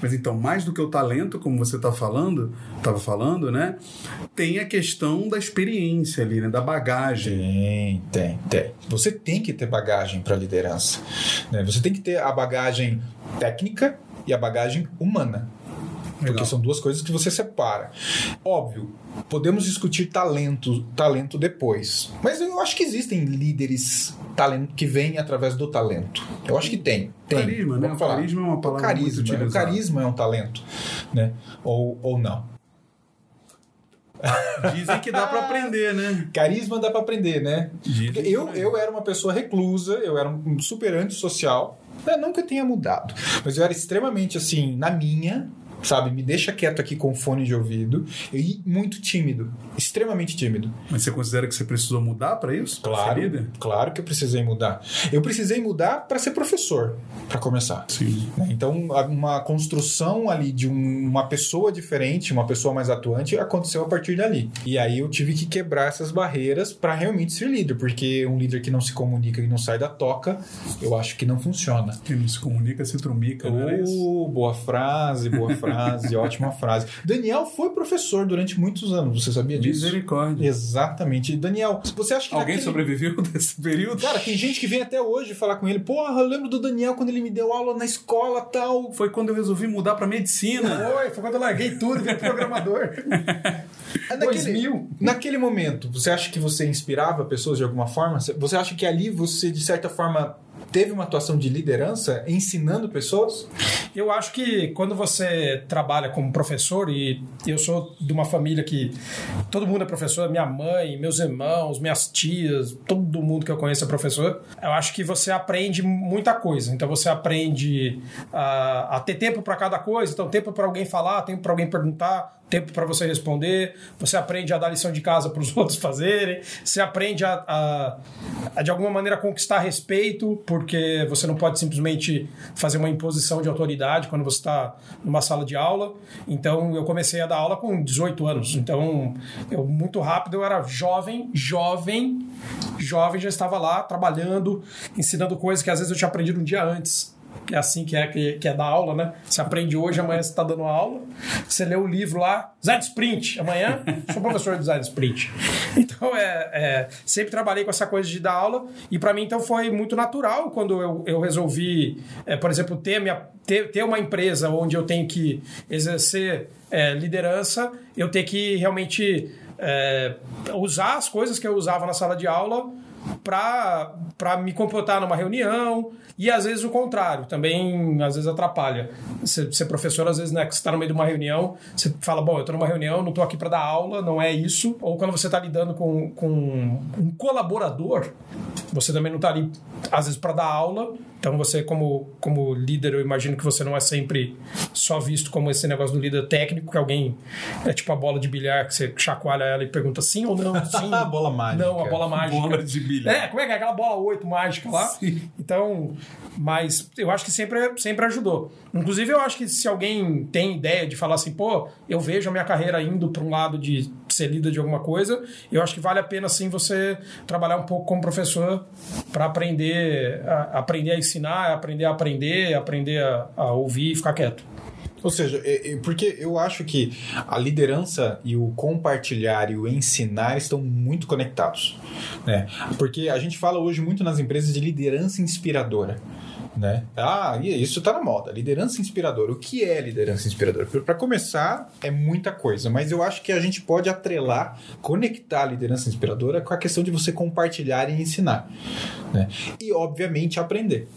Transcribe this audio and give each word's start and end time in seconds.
Mas 0.00 0.12
então, 0.12 0.36
mais 0.36 0.64
do 0.64 0.72
que 0.72 0.80
o 0.80 0.88
talento, 0.88 1.38
como 1.38 1.58
você 1.58 1.76
está 1.76 1.92
falando, 1.92 2.52
estava 2.76 2.98
falando, 2.98 3.50
né? 3.50 3.76
Tem 4.34 4.58
a 4.58 4.64
questão 4.64 5.28
da 5.28 5.38
experiência 5.38 6.24
ali, 6.24 6.40
né? 6.40 6.48
Da 6.48 6.60
bagagem. 6.60 7.38
Tem, 7.38 8.02
tem, 8.10 8.38
tem. 8.48 8.72
Você 8.88 9.12
tem 9.12 9.42
que 9.42 9.52
ter 9.52 9.66
bagagem 9.66 10.20
para 10.20 10.36
liderança. 10.36 11.00
Né? 11.50 11.62
Você 11.64 11.80
tem 11.80 11.92
que 11.92 12.00
ter 12.00 12.18
a 12.18 12.32
bagagem 12.32 13.02
técnica 13.38 13.98
e 14.26 14.32
a 14.32 14.38
bagagem 14.38 14.88
humana. 14.98 15.48
Porque 16.26 16.44
são 16.44 16.60
duas 16.60 16.78
coisas 16.80 17.02
que 17.02 17.10
você 17.10 17.30
separa. 17.30 17.90
Óbvio, 18.44 18.94
podemos 19.28 19.64
discutir 19.64 20.06
talento, 20.06 20.82
talento 20.94 21.38
depois. 21.38 22.12
Mas 22.22 22.40
eu 22.40 22.60
acho 22.60 22.76
que 22.76 22.82
existem 22.82 23.24
líderes 23.24 24.16
talento 24.36 24.74
que 24.74 24.86
vêm 24.86 25.18
através 25.18 25.54
do 25.56 25.66
talento. 25.70 26.22
Eu 26.46 26.56
acho 26.58 26.70
que 26.70 26.76
tem. 26.76 27.12
tem. 27.28 27.38
Carisma, 27.40 27.74
né? 27.76 27.80
Vamos 27.88 27.96
O 27.96 27.98
falar. 27.98 28.14
carisma 28.16 28.40
é 28.40 28.44
uma 28.44 28.60
palavra 28.60 28.82
o 28.82 28.86
carisma, 28.86 29.22
muito. 29.26 29.48
O 29.48 29.52
carisma 29.52 30.02
é 30.02 30.06
um 30.06 30.12
talento, 30.12 30.62
né? 31.12 31.32
Ou, 31.64 31.98
ou 32.02 32.18
não. 32.18 32.44
Dizem 34.74 35.00
que 35.00 35.10
dá 35.10 35.26
para 35.26 35.40
aprender, 35.46 35.94
né? 35.94 36.28
Carisma 36.32 36.78
dá 36.78 36.90
para 36.90 37.00
aprender, 37.00 37.40
né? 37.42 37.70
Dizem 37.82 38.26
eu, 38.26 38.48
eu 38.50 38.76
era 38.76 38.90
uma 38.90 39.02
pessoa 39.02 39.32
reclusa, 39.32 39.94
eu 39.94 40.18
era 40.18 40.28
um 40.28 40.58
super 40.58 40.94
antissocial. 40.94 41.80
Eu 42.06 42.18
nunca 42.18 42.42
tenha 42.42 42.64
mudado. 42.64 43.14
Mas 43.44 43.56
eu 43.56 43.64
era 43.64 43.72
extremamente 43.72 44.36
assim, 44.36 44.76
na 44.76 44.90
minha, 44.90 45.50
sabe? 45.82 46.10
Me 46.10 46.22
deixa 46.22 46.52
quieto 46.52 46.80
aqui 46.80 46.96
com 46.96 47.14
fone 47.14 47.44
de 47.44 47.54
ouvido. 47.54 48.04
E 48.32 48.60
muito 48.64 49.00
tímido. 49.00 49.50
Extremamente 49.76 50.36
tímido. 50.36 50.72
Mas 50.90 51.02
você 51.02 51.10
considera 51.10 51.46
que 51.46 51.54
você 51.54 51.64
precisou 51.64 52.00
mudar 52.00 52.36
para 52.36 52.54
isso? 52.54 52.80
Claro, 52.82 53.46
claro 53.58 53.92
que 53.92 54.00
eu 54.00 54.04
precisei 54.04 54.42
mudar. 54.42 54.80
Eu 55.12 55.22
precisei 55.22 55.60
mudar 55.60 56.06
para 56.08 56.18
ser 56.18 56.30
professor, 56.32 56.96
para 57.28 57.38
começar. 57.38 57.84
Sim. 57.88 58.28
né? 58.36 58.48
Então, 58.50 58.72
uma 59.08 59.40
construção 59.40 60.28
ali 60.30 60.52
de 60.52 60.68
um- 60.68 61.06
uma 61.08 61.26
pessoa 61.26 61.70
diferente, 61.72 62.32
uma 62.32 62.46
pessoa 62.46 62.72
mais 62.74 62.88
atuante, 62.90 63.38
aconteceu 63.38 63.82
a 63.82 63.88
partir 63.88 64.16
dali. 64.16 64.50
E 64.64 64.78
aí 64.78 64.98
eu 64.98 65.08
tive 65.08 65.32
que 65.34 65.46
quebrar 65.46 65.88
essas 65.88 66.10
barreiras 66.10 66.72
para 66.72 66.94
realmente 66.94 67.32
ser 67.32 67.48
líder, 67.48 67.74
porque 67.74 68.26
um 68.26 68.38
líder 68.38 68.60
que 68.60 68.70
não 68.70 68.80
se 68.80 68.92
comunica 68.92 69.40
e 69.40 69.46
não 69.46 69.58
sai 69.58 69.78
da 69.78 69.88
toca, 69.88 70.38
eu 70.80 70.96
acho 70.96 71.16
que 71.16 71.24
não 71.26 71.38
funciona. 71.38 71.98
Quem 72.04 72.16
não 72.16 72.28
se 72.28 72.38
comunica 72.38 72.84
se 72.84 72.96
trumica, 72.96 73.50
não 73.50 73.60
era 73.60 73.80
isso? 73.82 73.92
Oh, 73.98 74.28
boa 74.28 74.54
frase, 74.54 75.28
boa 75.28 75.54
frase, 75.54 75.69
ótima 76.16 76.52
frase. 76.52 76.86
Daniel 77.04 77.46
foi 77.46 77.70
professor 77.70 78.26
durante 78.26 78.58
muitos 78.58 78.92
anos, 78.92 79.24
você 79.24 79.32
sabia 79.32 79.58
disso? 79.58 79.84
Misericórdia. 79.84 80.46
Exatamente. 80.46 81.36
Daniel, 81.36 81.80
você 81.96 82.14
acha 82.14 82.28
que 82.28 82.34
Alguém 82.34 82.56
naquele- 82.56 82.62
sobreviveu 82.62 83.20
desse 83.22 83.60
período? 83.60 84.00
Cara, 84.02 84.18
tem 84.18 84.36
gente 84.36 84.60
que 84.60 84.66
vem 84.66 84.82
até 84.82 85.00
hoje 85.00 85.34
falar 85.34 85.56
com 85.56 85.68
ele. 85.68 85.78
Porra, 85.80 86.20
eu 86.20 86.26
lembro 86.26 86.48
do 86.48 86.60
Daniel 86.60 86.94
quando 86.94 87.08
ele 87.08 87.20
me 87.20 87.30
deu 87.30 87.52
aula 87.52 87.76
na 87.76 87.84
escola 87.84 88.40
tal. 88.40 88.92
Foi 88.92 89.10
quando 89.10 89.28
eu 89.30 89.34
resolvi 89.34 89.66
mudar 89.66 89.94
para 89.94 90.06
medicina. 90.06 90.90
Foi, 90.92 91.10
foi 91.10 91.22
quando 91.22 91.34
eu 91.34 91.40
larguei 91.40 91.72
tudo 91.76 91.96
e 92.00 92.02
virei 92.02 92.16
programador. 92.16 92.90
É 94.08 94.16
Naquele, 94.16 94.38
2000. 94.44 94.88
naquele 95.00 95.36
momento, 95.38 95.90
você 95.92 96.10
acha 96.10 96.30
que 96.30 96.38
você 96.38 96.64
inspirava 96.68 97.24
pessoas 97.24 97.58
de 97.58 97.64
alguma 97.64 97.88
forma? 97.88 98.18
Você 98.38 98.56
acha 98.56 98.74
que 98.76 98.86
ali 98.86 99.10
você, 99.10 99.50
de 99.50 99.60
certa 99.60 99.88
forma, 99.88 100.36
teve 100.72 100.92
uma 100.92 101.04
atuação 101.04 101.36
de 101.36 101.48
liderança 101.48 102.24
ensinando 102.26 102.88
pessoas? 102.88 103.48
Eu 103.94 104.10
acho 104.10 104.32
que 104.32 104.68
quando 104.68 104.94
você 104.94 105.64
trabalha 105.68 106.10
como 106.10 106.32
professor, 106.32 106.88
e 106.88 107.22
eu 107.46 107.58
sou 107.58 107.96
de 108.00 108.12
uma 108.12 108.24
família 108.24 108.62
que 108.62 108.92
todo 109.50 109.66
mundo 109.66 109.82
é 109.82 109.86
professor, 109.86 110.30
minha 110.30 110.46
mãe, 110.46 110.96
meus 110.98 111.18
irmãos, 111.18 111.80
minhas 111.80 112.08
tias, 112.08 112.76
todo 112.86 113.20
mundo 113.20 113.44
que 113.44 113.50
eu 113.50 113.56
conheço 113.56 113.84
é 113.84 113.86
professor, 113.86 114.42
eu 114.62 114.70
acho 114.72 114.94
que 114.94 115.02
você 115.02 115.30
aprende 115.30 115.82
muita 115.82 116.34
coisa. 116.34 116.72
Então 116.72 116.88
você 116.88 117.08
aprende 117.08 118.00
a, 118.32 118.96
a 118.96 119.00
ter 119.00 119.14
tempo 119.14 119.42
para 119.42 119.56
cada 119.56 119.78
coisa, 119.78 120.12
então 120.12 120.28
tempo 120.28 120.52
para 120.52 120.66
alguém 120.66 120.84
falar, 120.84 121.22
tempo 121.22 121.42
para 121.42 121.52
alguém 121.52 121.68
perguntar, 121.68 122.39
tempo 122.50 122.72
para 122.72 122.84
você 122.84 123.06
responder, 123.06 123.74
você 123.98 124.16
aprende 124.16 124.52
a 124.52 124.58
dar 124.58 124.68
lição 124.68 124.90
de 124.92 125.00
casa 125.00 125.30
para 125.30 125.40
os 125.40 125.54
outros 125.56 125.78
fazerem, 125.78 126.40
você 126.64 126.80
aprende 126.80 127.24
a, 127.24 127.44
a- 127.46 127.96
a, 128.56 128.62
de 128.62 128.70
alguma 128.70 128.90
maneira 128.90 129.16
conquistar 129.16 129.60
respeito, 129.60 130.42
porque 130.44 131.06
você 131.08 131.26
não 131.26 131.36
pode 131.36 131.58
simplesmente 131.58 132.28
fazer 132.54 132.78
uma 132.78 132.88
imposição 132.88 133.40
de 133.40 133.48
autoridade 133.48 134.08
quando 134.08 134.24
você 134.24 134.38
está 134.38 134.74
numa 135.04 135.22
sala 135.22 135.44
de 135.44 135.54
aula. 135.56 135.94
Então 136.26 136.74
eu 136.74 136.84
comecei 136.84 137.20
a 137.20 137.26
dar 137.26 137.36
aula 137.36 137.56
com 137.56 137.82
18 137.82 138.26
anos, 138.26 138.54
então 138.56 139.14
eu 139.50 139.64
muito 139.64 140.00
rápido 140.00 140.34
eu 140.34 140.44
era 140.44 140.62
jovem, 140.64 141.30
jovem, 141.32 142.26
jovem 142.78 143.20
já 143.20 143.28
estava 143.28 143.58
lá 143.58 143.82
trabalhando, 143.82 144.62
ensinando 144.98 145.36
coisas 145.36 145.62
que 145.62 145.70
às 145.70 145.78
vezes 145.78 145.90
eu 145.92 145.96
tinha 145.96 146.08
aprendido 146.08 146.40
um 146.40 146.44
dia 146.44 146.64
antes 146.64 147.14
que 147.46 147.54
é 147.54 147.58
assim 147.58 147.84
que 147.84 147.96
é, 147.96 148.06
que, 148.06 148.34
que 148.34 148.48
é 148.48 148.54
dar 148.54 148.64
aula, 148.64 148.94
né? 148.94 149.12
Você 149.24 149.40
aprende 149.40 149.76
hoje, 149.76 150.00
amanhã 150.00 150.22
você 150.22 150.30
está 150.30 150.42
dando 150.42 150.62
aula. 150.62 151.00
Você 151.48 151.64
lê 151.64 151.76
o 151.76 151.86
livro 151.86 152.20
lá, 152.20 152.52
Design 152.60 152.82
Sprint. 152.82 153.40
Amanhã 153.40 153.82
sou 154.12 154.22
professor 154.22 154.52
de 154.54 154.60
Design 154.60 154.82
Sprint. 154.82 155.32
Então, 155.76 156.16
é, 156.16 156.50
é, 156.52 156.88
sempre 157.04 157.30
trabalhei 157.30 157.64
com 157.64 157.70
essa 157.70 157.86
coisa 157.86 158.08
de 158.08 158.20
dar 158.20 158.32
aula. 158.32 158.66
E 158.90 158.98
para 158.98 159.12
mim, 159.12 159.22
então, 159.22 159.40
foi 159.40 159.70
muito 159.70 159.96
natural 159.96 160.50
quando 160.50 160.80
eu, 160.80 161.04
eu 161.06 161.20
resolvi, 161.20 162.02
é, 162.26 162.36
por 162.36 162.50
exemplo, 162.50 162.76
ter, 162.76 163.00
minha, 163.00 163.22
ter, 163.46 163.70
ter 163.70 163.82
uma 163.82 163.98
empresa 163.98 164.48
onde 164.50 164.76
eu 164.76 164.84
tenho 164.84 165.06
que 165.06 165.42
exercer 165.68 166.50
é, 166.70 166.94
liderança, 166.94 167.72
eu 167.96 168.10
ter 168.10 168.22
que 168.24 168.56
realmente 168.56 169.30
é, 169.58 170.14
usar 170.54 170.96
as 170.96 171.08
coisas 171.08 171.38
que 171.38 171.46
eu 171.46 171.54
usava 171.54 171.86
na 171.86 171.92
sala 171.92 172.16
de 172.16 172.26
aula 172.26 172.70
para 173.24 174.36
me 174.42 174.52
comportar 174.52 175.00
numa 175.00 175.16
reunião 175.16 175.92
e 176.18 176.30
às 176.30 176.44
vezes 176.44 176.64
o 176.64 176.68
contrário, 176.68 177.24
também 177.24 178.02
às 178.02 178.14
vezes 178.14 178.28
atrapalha. 178.28 178.90
Ser, 179.24 179.52
ser 179.54 179.64
professor, 179.64 180.06
às 180.06 180.18
vezes, 180.18 180.32
né, 180.32 180.44
que 180.44 180.52
está 180.52 180.70
no 180.70 180.76
meio 180.76 180.88
de 180.88 180.94
uma 180.94 181.06
reunião, 181.06 181.56
você 181.74 181.94
fala, 182.00 182.20
bom, 182.20 182.34
eu 182.34 182.40
estou 182.40 182.54
numa 182.54 182.66
reunião, 182.66 183.02
não 183.02 183.08
estou 183.08 183.24
aqui 183.24 183.38
para 183.38 183.48
dar 183.48 183.60
aula, 183.60 184.02
não 184.02 184.20
é 184.20 184.30
isso. 184.30 184.76
Ou 184.82 184.98
quando 184.98 185.12
você 185.12 185.28
está 185.28 185.40
lidando 185.40 185.72
com, 185.72 186.10
com 186.10 186.28
um 186.28 187.10
colaborador, 187.16 188.12
você 188.70 188.92
também 188.92 189.10
não 189.10 189.16
está 189.16 189.30
ali, 189.30 189.50
às 189.90 190.04
vezes, 190.04 190.20
para 190.20 190.34
dar 190.34 190.44
aula. 190.44 190.92
Então 191.20 191.36
você, 191.36 191.62
como, 191.62 192.08
como 192.18 192.54
líder, 192.54 192.94
eu 192.94 193.00
imagino 193.02 193.36
que 193.36 193.44
você 193.44 193.62
não 193.62 193.76
é 193.76 193.80
sempre 193.80 194.34
só 194.72 194.98
visto 194.98 195.30
como 195.30 195.50
esse 195.50 195.68
negócio 195.68 195.94
do 195.94 196.00
líder 196.00 196.26
técnico, 196.28 196.72
que 196.72 196.78
alguém 196.78 197.14
é 197.66 197.74
tipo 197.74 197.92
a 197.92 197.96
bola 197.96 198.18
de 198.18 198.26
bilhar, 198.26 198.66
que 198.66 198.74
você 198.74 198.92
chacoalha 198.96 199.44
ela 199.44 199.62
e 199.62 199.66
pergunta 199.66 200.00
sim 200.00 200.24
ou 200.24 200.34
não, 200.34 200.54
sim. 200.64 200.90
A 201.00 201.04
bola 201.04 201.30
mágica. 201.30 201.66
Não, 201.66 201.84
a 201.84 201.88
bola 201.88 202.08
mágica. 202.08 202.40
Bola 202.40 202.62
de 202.62 202.80
bilhar. 202.80 203.14
É, 203.14 203.28
como 203.28 203.40
é 203.40 203.46
que 203.46 203.52
é 203.52 203.54
aquela 203.54 203.72
bola 203.72 203.96
8 203.96 204.26
mágica 204.26 204.70
lá? 204.70 204.90
Então, 205.38 205.94
mas 206.38 206.90
eu 206.96 207.10
acho 207.10 207.24
que 207.24 207.30
sempre, 207.30 207.78
sempre 207.78 208.06
ajudou. 208.06 208.50
Inclusive, 208.72 209.12
eu 209.12 209.20
acho 209.20 209.36
que 209.36 209.46
se 209.46 209.68
alguém 209.68 210.24
tem 210.24 210.56
ideia 210.56 210.86
de 210.86 210.96
falar 210.96 211.16
assim, 211.16 211.32
pô, 211.32 211.68
eu 211.88 212.00
vejo 212.00 212.28
a 212.30 212.32
minha 212.32 212.44
carreira 212.44 212.82
indo 212.82 213.08
para 213.08 213.22
um 213.22 213.28
lado 213.28 213.58
de 213.58 213.92
ser 214.14 214.28
líder 214.28 214.50
de 214.50 214.58
alguma 214.58 214.80
coisa, 214.80 215.22
eu 215.50 215.62
acho 215.62 215.74
que 215.74 215.80
vale 215.80 215.98
a 215.98 216.02
pena 216.02 216.28
sim 216.28 216.48
você 216.48 216.96
trabalhar 217.26 217.56
um 217.56 217.64
pouco 217.66 217.84
como 217.86 218.00
professor 218.00 218.64
para 219.12 219.24
aprender 219.26 220.22
a, 220.26 220.58
aprender 220.60 220.90
a 220.92 220.98
ensinar, 220.98 221.52
aprender 221.52 221.84
a 221.84 221.90
aprender, 221.90 222.54
aprender 222.54 223.02
a, 223.02 223.28
a 223.36 223.52
ouvir 223.52 223.92
e 223.92 223.96
ficar 223.96 224.12
quieto. 224.12 224.44
Ou 225.02 225.10
seja, 225.10 225.40
é- 225.44 225.72
é- 225.72 225.76
porque 225.76 226.16
eu 226.18 226.38
acho 226.38 226.62
que 226.62 226.92
a 227.26 227.38
liderança 227.38 228.20
e 228.22 228.36
o 228.36 228.52
compartilhar 228.54 229.50
e 229.50 229.56
o 229.56 229.66
ensinar 229.66 230.36
estão 230.36 230.60
muito 230.60 231.06
conectados. 231.06 231.78
Né? 232.26 232.46
Porque 232.78 233.08
a 233.08 233.18
gente 233.18 233.38
fala 233.38 233.58
hoje 233.58 233.80
muito 233.80 234.04
nas 234.04 234.18
empresas 234.18 234.52
de 234.52 234.60
liderança 234.60 235.22
inspiradora. 235.22 235.96
Né? 236.56 236.84
Ah, 236.96 237.38
e 237.40 237.62
isso 237.62 237.78
está 237.78 237.92
na 237.92 238.02
moda. 238.02 238.32
Liderança 238.32 238.80
inspiradora. 238.80 239.32
O 239.32 239.36
que 239.36 239.64
é 239.64 239.80
liderança 239.80 240.26
inspiradora? 240.26 240.66
Para 240.66 240.94
começar, 240.94 241.72
é 241.82 241.90
muita 241.90 242.32
coisa, 242.32 242.68
mas 242.68 242.90
eu 242.90 243.02
acho 243.02 243.22
que 243.22 243.32
a 243.32 243.40
gente 243.40 243.62
pode 243.62 243.88
atrelar, 243.88 244.58
conectar 244.82 245.42
a 245.42 245.46
liderança 245.46 245.88
inspiradora 245.88 246.40
com 246.40 246.52
a 246.52 246.58
questão 246.58 246.82
de 246.82 246.90
você 246.90 247.12
compartilhar 247.12 247.88
e 247.88 248.02
ensinar. 248.02 248.50
Né? 249.12 249.28
E, 249.60 249.72
obviamente, 249.72 250.40
aprender. 250.40 250.88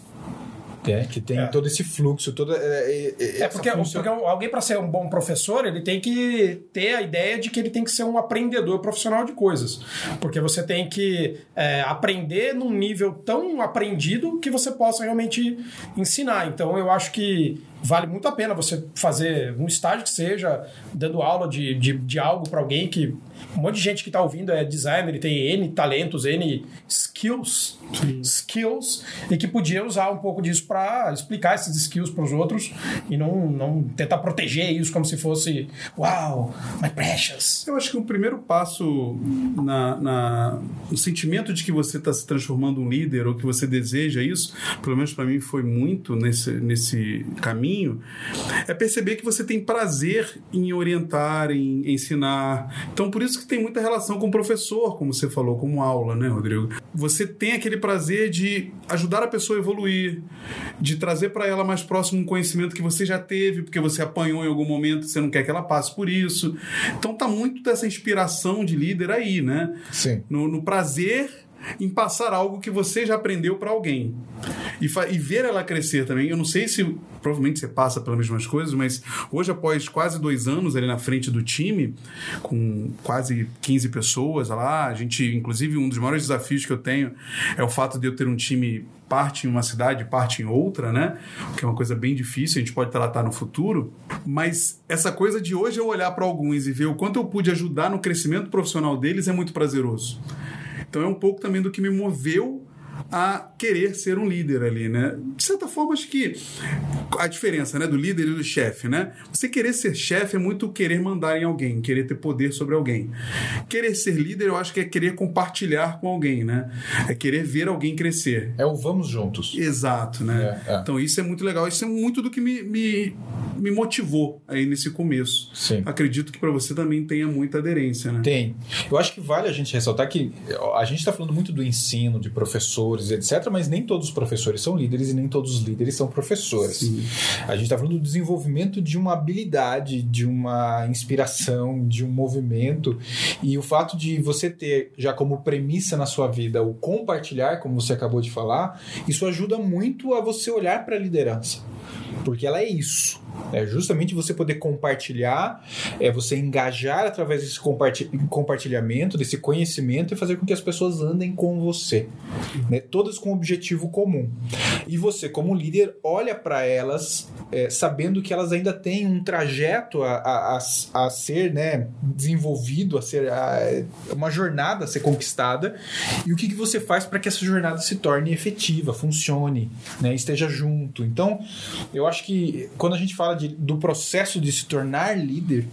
Né? 0.91 1.07
Que 1.09 1.21
tem 1.21 1.39
É. 1.39 1.47
todo 1.47 1.67
esse 1.67 1.83
fluxo, 1.83 2.33
toda. 2.33 2.55
É, 2.57 3.15
É 3.41 3.47
porque, 3.47 3.69
porque 3.71 4.09
alguém, 4.09 4.49
para 4.49 4.61
ser 4.61 4.77
um 4.77 4.87
bom 4.87 5.07
professor, 5.09 5.65
ele 5.65 5.81
tem 5.81 5.99
que 5.99 6.61
ter 6.71 6.95
a 6.95 7.01
ideia 7.01 7.39
de 7.39 7.49
que 7.49 7.59
ele 7.59 7.69
tem 7.69 7.83
que 7.83 7.91
ser 7.91 8.03
um 8.03 8.17
aprendedor 8.17 8.79
profissional 8.79 9.25
de 9.25 9.33
coisas. 9.33 9.81
Porque 10.19 10.39
você 10.39 10.63
tem 10.63 10.89
que 10.89 11.37
é, 11.55 11.81
aprender 11.81 12.53
num 12.53 12.71
nível 12.71 13.13
tão 13.13 13.61
aprendido 13.61 14.39
que 14.39 14.49
você 14.49 14.71
possa 14.71 15.03
realmente 15.03 15.57
ensinar. 15.95 16.47
Então, 16.47 16.77
eu 16.77 16.89
acho 16.91 17.11
que 17.11 17.61
vale 17.81 18.07
muito 18.07 18.27
a 18.27 18.31
pena 18.31 18.53
você 18.53 18.83
fazer 18.95 19.53
um 19.59 19.67
estágio 19.67 20.03
que 20.03 20.09
seja 20.09 20.65
dando 20.93 21.21
aula 21.21 21.47
de, 21.47 21.73
de, 21.75 21.93
de 21.97 22.17
algo 22.19 22.47
para 22.49 22.61
alguém 22.61 22.87
que 22.87 23.13
um 23.55 23.61
monte 23.61 23.75
de 23.75 23.81
gente 23.81 24.03
que 24.03 24.09
está 24.09 24.21
ouvindo 24.21 24.51
é 24.51 24.63
designer 24.63 25.15
e 25.15 25.19
tem 25.19 25.37
N 25.51 25.69
talentos, 25.69 26.25
N 26.25 26.65
skills, 26.87 27.79
skills, 28.21 29.03
e 29.29 29.37
que 29.37 29.47
podia 29.47 29.85
usar 29.85 30.09
um 30.11 30.17
pouco 30.17 30.41
disso 30.41 30.65
para 30.65 31.11
explicar 31.13 31.55
esses 31.55 31.75
skills 31.75 32.09
para 32.09 32.23
os 32.23 32.31
outros 32.31 32.73
e 33.09 33.17
não, 33.17 33.49
não 33.49 33.83
tentar 33.83 34.17
proteger 34.19 34.71
isso 34.71 34.91
como 34.91 35.05
se 35.05 35.17
fosse, 35.17 35.67
wow, 35.97 36.53
my 36.81 36.89
precious. 36.89 37.65
Eu 37.67 37.75
acho 37.75 37.91
que 37.91 37.97
o 37.97 38.03
primeiro 38.03 38.39
passo 38.39 39.17
na, 39.55 39.97
na, 39.97 40.61
no 40.89 40.97
sentimento 40.97 41.53
de 41.53 41.63
que 41.63 41.71
você 41.71 41.97
está 41.97 42.13
se 42.13 42.25
transformando 42.25 42.81
um 42.81 42.89
líder 42.89 43.27
ou 43.27 43.35
que 43.35 43.45
você 43.45 43.67
deseja 43.67 44.21
isso, 44.21 44.53
pelo 44.81 44.95
menos 44.95 45.13
para 45.13 45.25
mim 45.25 45.39
foi 45.39 45.63
muito 45.63 46.15
nesse, 46.15 46.51
nesse 46.51 47.25
caminho, 47.41 48.01
é 48.67 48.73
perceber 48.73 49.15
que 49.15 49.25
você 49.25 49.43
tem 49.43 49.59
prazer 49.59 50.41
em 50.51 50.73
orientar, 50.73 51.51
em 51.51 51.91
ensinar. 51.91 52.89
Então, 52.93 53.09
por 53.09 53.21
isso 53.21 53.32
que 53.39 53.47
tem 53.47 53.61
muita 53.61 53.79
relação 53.79 54.19
com 54.19 54.27
o 54.27 54.31
professor, 54.31 54.97
como 54.97 55.13
você 55.13 55.29
falou, 55.29 55.57
como 55.57 55.81
aula, 55.81 56.15
né, 56.15 56.27
Rodrigo? 56.27 56.69
Você 56.93 57.25
tem 57.25 57.53
aquele 57.53 57.77
prazer 57.77 58.29
de 58.29 58.71
ajudar 58.89 59.23
a 59.23 59.27
pessoa 59.27 59.57
a 59.57 59.61
evoluir, 59.61 60.21
de 60.79 60.97
trazer 60.97 61.29
para 61.29 61.47
ela 61.47 61.63
mais 61.63 61.83
próximo 61.83 62.21
um 62.21 62.25
conhecimento 62.25 62.75
que 62.75 62.81
você 62.81 63.05
já 63.05 63.19
teve, 63.19 63.63
porque 63.63 63.79
você 63.79 64.01
apanhou 64.01 64.43
em 64.43 64.47
algum 64.47 64.65
momento, 64.65 65.07
você 65.07 65.19
não 65.19 65.29
quer 65.29 65.43
que 65.43 65.51
ela 65.51 65.61
passe 65.61 65.95
por 65.95 66.09
isso. 66.09 66.55
Então 66.97 67.15
tá 67.15 67.27
muito 67.27 67.61
dessa 67.63 67.87
inspiração 67.87 68.63
de 68.63 68.75
líder 68.75 69.11
aí, 69.11 69.41
né? 69.41 69.73
Sim. 69.91 70.23
No, 70.29 70.47
no 70.47 70.63
prazer 70.63 71.42
em 71.79 71.89
passar 71.89 72.33
algo 72.33 72.59
que 72.59 72.69
você 72.69 73.05
já 73.05 73.15
aprendeu 73.15 73.55
para 73.57 73.71
alguém. 73.71 74.15
E, 74.81 74.85
e, 74.85 75.17
ver 75.17 75.45
ela 75.45 75.63
crescer 75.63 76.05
também. 76.05 76.27
Eu 76.27 76.37
não 76.37 76.45
sei 76.45 76.67
se 76.67 76.83
provavelmente 77.21 77.59
você 77.59 77.67
passa 77.67 78.01
pelas 78.01 78.19
mesmas 78.19 78.45
coisas, 78.45 78.73
mas 78.73 79.01
hoje, 79.31 79.51
após 79.51 79.87
quase 79.87 80.19
dois 80.19 80.47
anos 80.47 80.75
ali 80.75 80.87
na 80.87 80.97
frente 80.97 81.31
do 81.31 81.41
time, 81.41 81.95
com 82.41 82.91
quase 83.03 83.47
15 83.61 83.89
pessoas 83.89 84.49
lá, 84.49 84.87
a 84.87 84.93
gente, 84.93 85.23
inclusive, 85.35 85.77
um 85.77 85.87
dos 85.87 85.97
maiores 85.97 86.23
desafios 86.23 86.65
que 86.65 86.71
eu 86.71 86.77
tenho 86.77 87.13
é 87.57 87.63
o 87.63 87.69
fato 87.69 87.97
de 87.97 88.07
eu 88.07 88.15
ter 88.15 88.27
um 88.27 88.35
time 88.35 88.85
parte 89.07 89.45
em 89.45 89.49
uma 89.49 89.61
cidade, 89.61 90.05
parte 90.05 90.41
em 90.41 90.45
outra, 90.45 90.91
né? 90.91 91.19
Que 91.55 91.63
é 91.63 91.67
uma 91.67 91.75
coisa 91.75 91.93
bem 91.93 92.15
difícil, 92.15 92.57
a 92.57 92.65
gente 92.65 92.73
pode 92.73 92.91
tratar 92.91 93.21
no 93.21 93.31
futuro. 93.31 93.93
Mas 94.25 94.81
essa 94.89 95.11
coisa 95.11 95.39
de 95.39 95.53
hoje 95.53 95.79
eu 95.79 95.87
olhar 95.87 96.09
para 96.11 96.25
alguns 96.25 96.65
e 96.65 96.71
ver 96.71 96.87
o 96.87 96.95
quanto 96.95 97.19
eu 97.19 97.25
pude 97.25 97.51
ajudar 97.51 97.91
no 97.91 97.99
crescimento 97.99 98.49
profissional 98.49 98.97
deles 98.97 99.27
é 99.27 99.31
muito 99.31 99.53
prazeroso. 99.53 100.19
Então 100.93 101.01
é 101.01 101.07
um 101.07 101.15
pouco 101.15 101.41
também 101.41 101.59
do 101.59 101.71
que 101.71 101.81
me 101.81 101.89
moveu 101.89 102.62
a 103.13 103.47
querer 103.59 103.93
ser 103.93 104.17
um 104.17 104.27
líder 104.27 104.63
ali, 104.63 104.89
né? 104.89 105.15
De 105.37 105.43
certa 105.43 105.67
forma, 105.67 105.93
acho 105.93 106.07
que 106.07 106.33
a 107.19 107.27
diferença, 107.27 107.77
né, 107.77 107.85
do 107.85 107.95
líder 107.95 108.27
e 108.27 108.33
do 108.33 108.43
chefe, 108.43 108.89
né? 108.89 109.13
Você 109.31 109.47
querer 109.47 109.71
ser 109.73 109.93
chefe 109.93 110.35
é 110.35 110.39
muito 110.39 110.67
querer 110.69 110.99
mandar 110.99 111.39
em 111.39 111.43
alguém, 111.43 111.79
querer 111.79 112.07
ter 112.07 112.15
poder 112.15 112.51
sobre 112.53 112.73
alguém. 112.73 113.11
Querer 113.69 113.93
ser 113.93 114.15
líder, 114.15 114.47
eu 114.47 114.55
acho 114.55 114.73
que 114.73 114.79
é 114.79 114.83
querer 114.83 115.13
compartilhar 115.13 115.99
com 115.99 116.07
alguém, 116.07 116.43
né? 116.43 116.71
É 117.07 117.13
querer 117.13 117.43
ver 117.43 117.67
alguém 117.67 117.95
crescer. 117.95 118.51
É 118.57 118.65
o 118.65 118.75
vamos 118.75 119.09
juntos. 119.09 119.53
Exato, 119.55 120.23
né? 120.23 120.63
É, 120.67 120.73
é. 120.73 120.79
Então 120.79 120.99
isso 120.99 121.19
é 121.19 121.23
muito 121.23 121.45
legal. 121.45 121.67
Isso 121.67 121.85
é 121.85 121.87
muito 121.87 122.19
do 122.19 122.31
que 122.31 122.41
me, 122.41 122.63
me, 122.63 123.15
me 123.57 123.69
motivou 123.69 124.41
aí 124.47 124.65
nesse 124.65 124.89
começo. 124.89 125.51
Sim. 125.53 125.83
Acredito 125.85 126.31
que 126.31 126.39
para 126.39 126.49
você 126.49 126.73
também 126.73 127.05
tenha 127.05 127.27
muita 127.27 127.59
aderência, 127.59 128.11
né? 128.11 128.21
Tem. 128.23 128.55
Eu 128.89 128.97
acho 128.97 129.13
que 129.13 129.21
vale 129.21 129.47
a 129.47 129.51
gente 129.51 129.71
ressaltar 129.71 130.09
que 130.09 130.31
a 130.75 130.83
gente 130.83 130.97
está 130.97 131.13
falando 131.13 131.31
muito 131.31 131.51
do 131.51 131.63
ensino, 131.63 132.19
de 132.19 132.31
professores, 132.31 133.02
etc., 133.11 133.49
mas 133.51 133.67
nem 133.67 133.83
todos 133.83 134.07
os 134.07 134.13
professores 134.13 134.61
são 134.61 134.75
líderes 134.75 135.09
e 135.09 135.13
nem 135.13 135.27
todos 135.27 135.55
os 135.55 135.63
líderes 135.63 135.95
são 135.95 136.07
professores. 136.07 136.77
Sim. 136.77 137.03
A 137.47 137.55
gente 137.55 137.63
está 137.63 137.77
falando 137.77 137.93
do 137.93 137.99
desenvolvimento 137.99 138.81
de 138.81 138.97
uma 138.97 139.13
habilidade, 139.13 140.01
de 140.01 140.25
uma 140.25 140.85
inspiração, 140.87 141.87
de 141.87 142.03
um 142.03 142.09
movimento. 142.09 142.97
E 143.41 143.57
o 143.57 143.61
fato 143.61 143.97
de 143.97 144.21
você 144.21 144.49
ter 144.49 144.91
já 144.97 145.13
como 145.13 145.41
premissa 145.41 145.97
na 145.97 146.05
sua 146.05 146.27
vida 146.27 146.61
o 146.63 146.73
compartilhar, 146.73 147.57
como 147.57 147.79
você 147.79 147.93
acabou 147.93 148.21
de 148.21 148.31
falar, 148.31 148.81
isso 149.07 149.25
ajuda 149.25 149.57
muito 149.57 150.13
a 150.13 150.21
você 150.21 150.51
olhar 150.51 150.85
para 150.85 150.95
a 150.95 150.99
liderança. 150.99 151.59
Porque 152.23 152.45
ela 152.45 152.59
é 152.59 152.69
isso. 152.69 153.21
É 153.51 153.65
justamente 153.65 154.13
você 154.13 154.33
poder 154.33 154.55
compartilhar, 154.55 155.63
é 155.99 156.11
você 156.11 156.37
engajar 156.37 157.05
através 157.05 157.41
desse 157.41 157.59
compartilhamento, 158.29 159.17
desse 159.17 159.37
conhecimento 159.37 160.13
e 160.13 160.17
fazer 160.17 160.37
com 160.37 160.45
que 160.45 160.53
as 160.53 160.61
pessoas 160.61 161.01
andem 161.01 161.33
com 161.33 161.59
você, 161.59 162.07
né? 162.69 162.79
todas 162.79 163.17
com 163.17 163.31
um 163.31 163.33
objetivo 163.33 163.89
comum. 163.89 164.29
E 164.87 164.97
você, 164.97 165.29
como 165.29 165.53
líder, 165.53 165.95
olha 166.03 166.35
para 166.35 166.63
elas 166.63 167.31
é, 167.51 167.69
sabendo 167.69 168.21
que 168.21 168.33
elas 168.33 168.51
ainda 168.51 168.73
têm 168.73 169.05
um 169.05 169.23
trajeto 169.23 170.03
a, 170.03 170.15
a, 170.15 170.57
a, 170.57 171.09
ser 171.09 171.53
né, 171.53 171.87
desenvolvido, 172.01 172.97
a 172.97 173.01
ser 173.01 173.31
a, 173.31 173.83
uma 174.11 174.29
jornada 174.29 174.85
a 174.85 174.87
ser 174.87 174.99
conquistada. 174.99 175.75
E 176.25 176.33
o 176.33 176.35
que, 176.35 176.47
que 176.47 176.55
você 176.55 176.79
faz 176.79 177.05
para 177.05 177.19
que 177.19 177.27
essa 177.27 177.43
jornada 177.43 177.77
se 177.77 177.95
torne 177.97 178.33
efetiva, 178.33 178.93
funcione, 178.93 179.71
né, 180.01 180.13
esteja 180.13 180.47
junto. 180.49 181.03
Então, 181.03 181.39
eu 181.93 182.07
acho 182.07 182.12
que 182.21 182.69
quando 182.77 182.93
a 182.93 182.97
gente 182.97 183.15
fala 183.15 183.33
de, 183.35 183.47
do 183.47 183.77
processo 183.77 184.41
de 184.41 184.51
se 184.51 184.65
tornar 184.65 185.17
líder, 185.17 185.65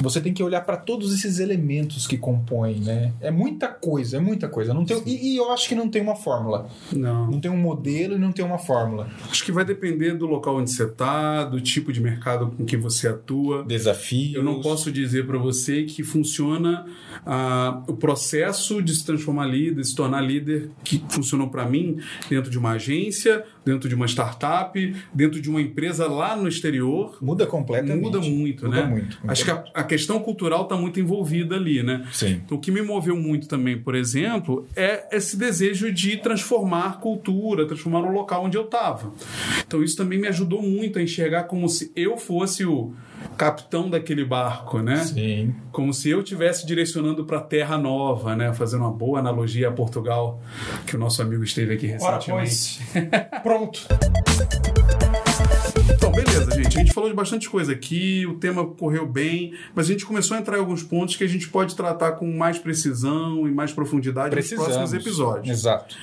você 0.00 0.20
tem 0.20 0.32
que 0.32 0.42
olhar 0.42 0.60
para 0.62 0.76
todos 0.76 1.12
esses 1.12 1.38
elementos 1.38 2.06
que 2.06 2.16
compõem, 2.16 2.76
né? 2.80 3.12
É 3.20 3.30
muita 3.30 3.68
coisa, 3.68 4.16
é 4.16 4.20
muita 4.20 4.48
coisa. 4.48 4.72
Não 4.72 4.84
tem, 4.84 5.02
e, 5.04 5.34
e, 5.34 5.36
eu 5.36 5.50
acho 5.50 5.68
que 5.68 5.74
não 5.74 5.88
tem 5.88 6.00
uma 6.00 6.16
fórmula. 6.16 6.68
Não. 6.92 7.30
Não 7.30 7.40
tem 7.40 7.50
um 7.50 7.56
modelo 7.56 8.14
e 8.14 8.18
não 8.18 8.32
tem 8.32 8.44
uma 8.44 8.58
fórmula. 8.58 9.08
Acho 9.30 9.44
que 9.44 9.52
vai 9.52 9.64
depender 9.64 10.14
do 10.14 10.26
local 10.26 10.56
onde 10.56 10.70
você 10.70 10.84
está, 10.84 11.44
do 11.44 11.60
tipo 11.60 11.92
de 11.92 12.00
mercado 12.00 12.52
com 12.56 12.64
que 12.64 12.76
você 12.76 13.08
atua. 13.08 13.64
Desafios. 13.64 14.34
Eu 14.34 14.42
não 14.42 14.60
posso 14.60 14.90
dizer 14.92 15.26
para 15.26 15.38
você 15.38 15.84
que 15.84 16.02
funciona 16.02 16.86
ah, 17.26 17.82
o 17.88 17.94
processo 17.94 18.82
de 18.82 18.94
se 18.94 19.04
transformar 19.04 19.46
líder, 19.46 19.82
de 19.82 19.88
se 19.88 19.94
tornar 19.94 20.20
líder, 20.20 20.70
que 20.84 21.02
funcionou 21.08 21.48
para 21.48 21.66
mim 21.66 21.98
dentro 22.30 22.50
de 22.50 22.58
uma 22.58 22.72
agência, 22.72 23.44
dentro 23.64 23.88
de 23.88 23.94
uma 23.94 24.06
startup, 24.06 24.96
dentro 25.12 25.40
de 25.40 25.50
uma 25.50 25.60
empresa 25.68 26.06
lá 26.08 26.36
no 26.36 26.48
exterior. 26.48 27.16
Muda 27.20 27.46
completamente. 27.46 28.02
Muda 28.02 28.20
muito, 28.20 28.66
Muda 28.66 28.76
né? 28.76 28.86
Muito, 28.86 29.18
Acho 29.26 29.44
que 29.44 29.50
a, 29.50 29.64
a 29.74 29.84
questão 29.84 30.18
cultural 30.20 30.62
está 30.62 30.76
muito 30.76 30.98
envolvida 31.00 31.56
ali, 31.56 31.82
né? 31.82 32.06
Sim. 32.12 32.40
Então, 32.44 32.56
o 32.56 32.60
que 32.60 32.70
me 32.70 32.82
moveu 32.82 33.16
muito 33.16 33.48
também, 33.48 33.78
por 33.78 33.94
exemplo, 33.94 34.66
é 34.74 35.16
esse 35.16 35.36
desejo 35.36 35.92
de 35.92 36.16
transformar 36.16 37.00
cultura, 37.00 37.66
transformar 37.66 38.00
o 38.00 38.12
local 38.12 38.44
onde 38.44 38.56
eu 38.56 38.64
estava. 38.64 39.12
Então, 39.66 39.82
isso 39.82 39.96
também 39.96 40.18
me 40.18 40.28
ajudou 40.28 40.62
muito 40.62 40.98
a 40.98 41.02
enxergar 41.02 41.44
como 41.44 41.68
se 41.68 41.92
eu 41.94 42.16
fosse 42.16 42.64
o 42.64 42.92
capitão 43.36 43.88
daquele 43.88 44.24
barco, 44.24 44.80
né? 44.80 44.96
Sim. 44.96 45.54
Como 45.70 45.92
se 45.92 46.10
eu 46.10 46.20
estivesse 46.20 46.66
direcionando 46.66 47.24
para 47.24 47.40
Terra 47.40 47.78
Nova, 47.78 48.34
né? 48.34 48.52
Fazendo 48.52 48.80
uma 48.80 48.92
boa 48.92 49.18
analogia 49.18 49.68
a 49.68 49.72
Portugal, 49.72 50.40
que 50.86 50.96
o 50.96 50.98
nosso 50.98 51.22
amigo 51.22 51.42
esteve 51.44 51.74
aqui 51.74 51.86
recentemente. 51.86 52.80
Ora, 52.94 53.40
Pronto. 53.42 53.86
Então, 55.90 56.12
beleza, 56.12 56.50
gente. 56.52 56.76
A 56.76 56.80
gente 56.80 56.92
falou 56.92 57.08
de 57.08 57.16
bastante 57.16 57.48
coisa 57.48 57.72
aqui, 57.72 58.26
o 58.26 58.34
tema 58.34 58.64
correu 58.64 59.06
bem, 59.06 59.54
mas 59.74 59.86
a 59.86 59.92
gente 59.92 60.04
começou 60.04 60.36
a 60.36 60.40
entrar 60.40 60.56
em 60.56 60.60
alguns 60.60 60.82
pontos 60.82 61.16
que 61.16 61.24
a 61.24 61.26
gente 61.26 61.48
pode 61.48 61.74
tratar 61.74 62.12
com 62.12 62.30
mais 62.30 62.58
precisão 62.58 63.48
e 63.48 63.52
mais 63.52 63.72
profundidade 63.72 64.30
Precisamos. 64.30 64.68
nos 64.68 64.76
próximos 64.76 65.06
episódios. 65.06 65.58
Exato. 65.58 65.96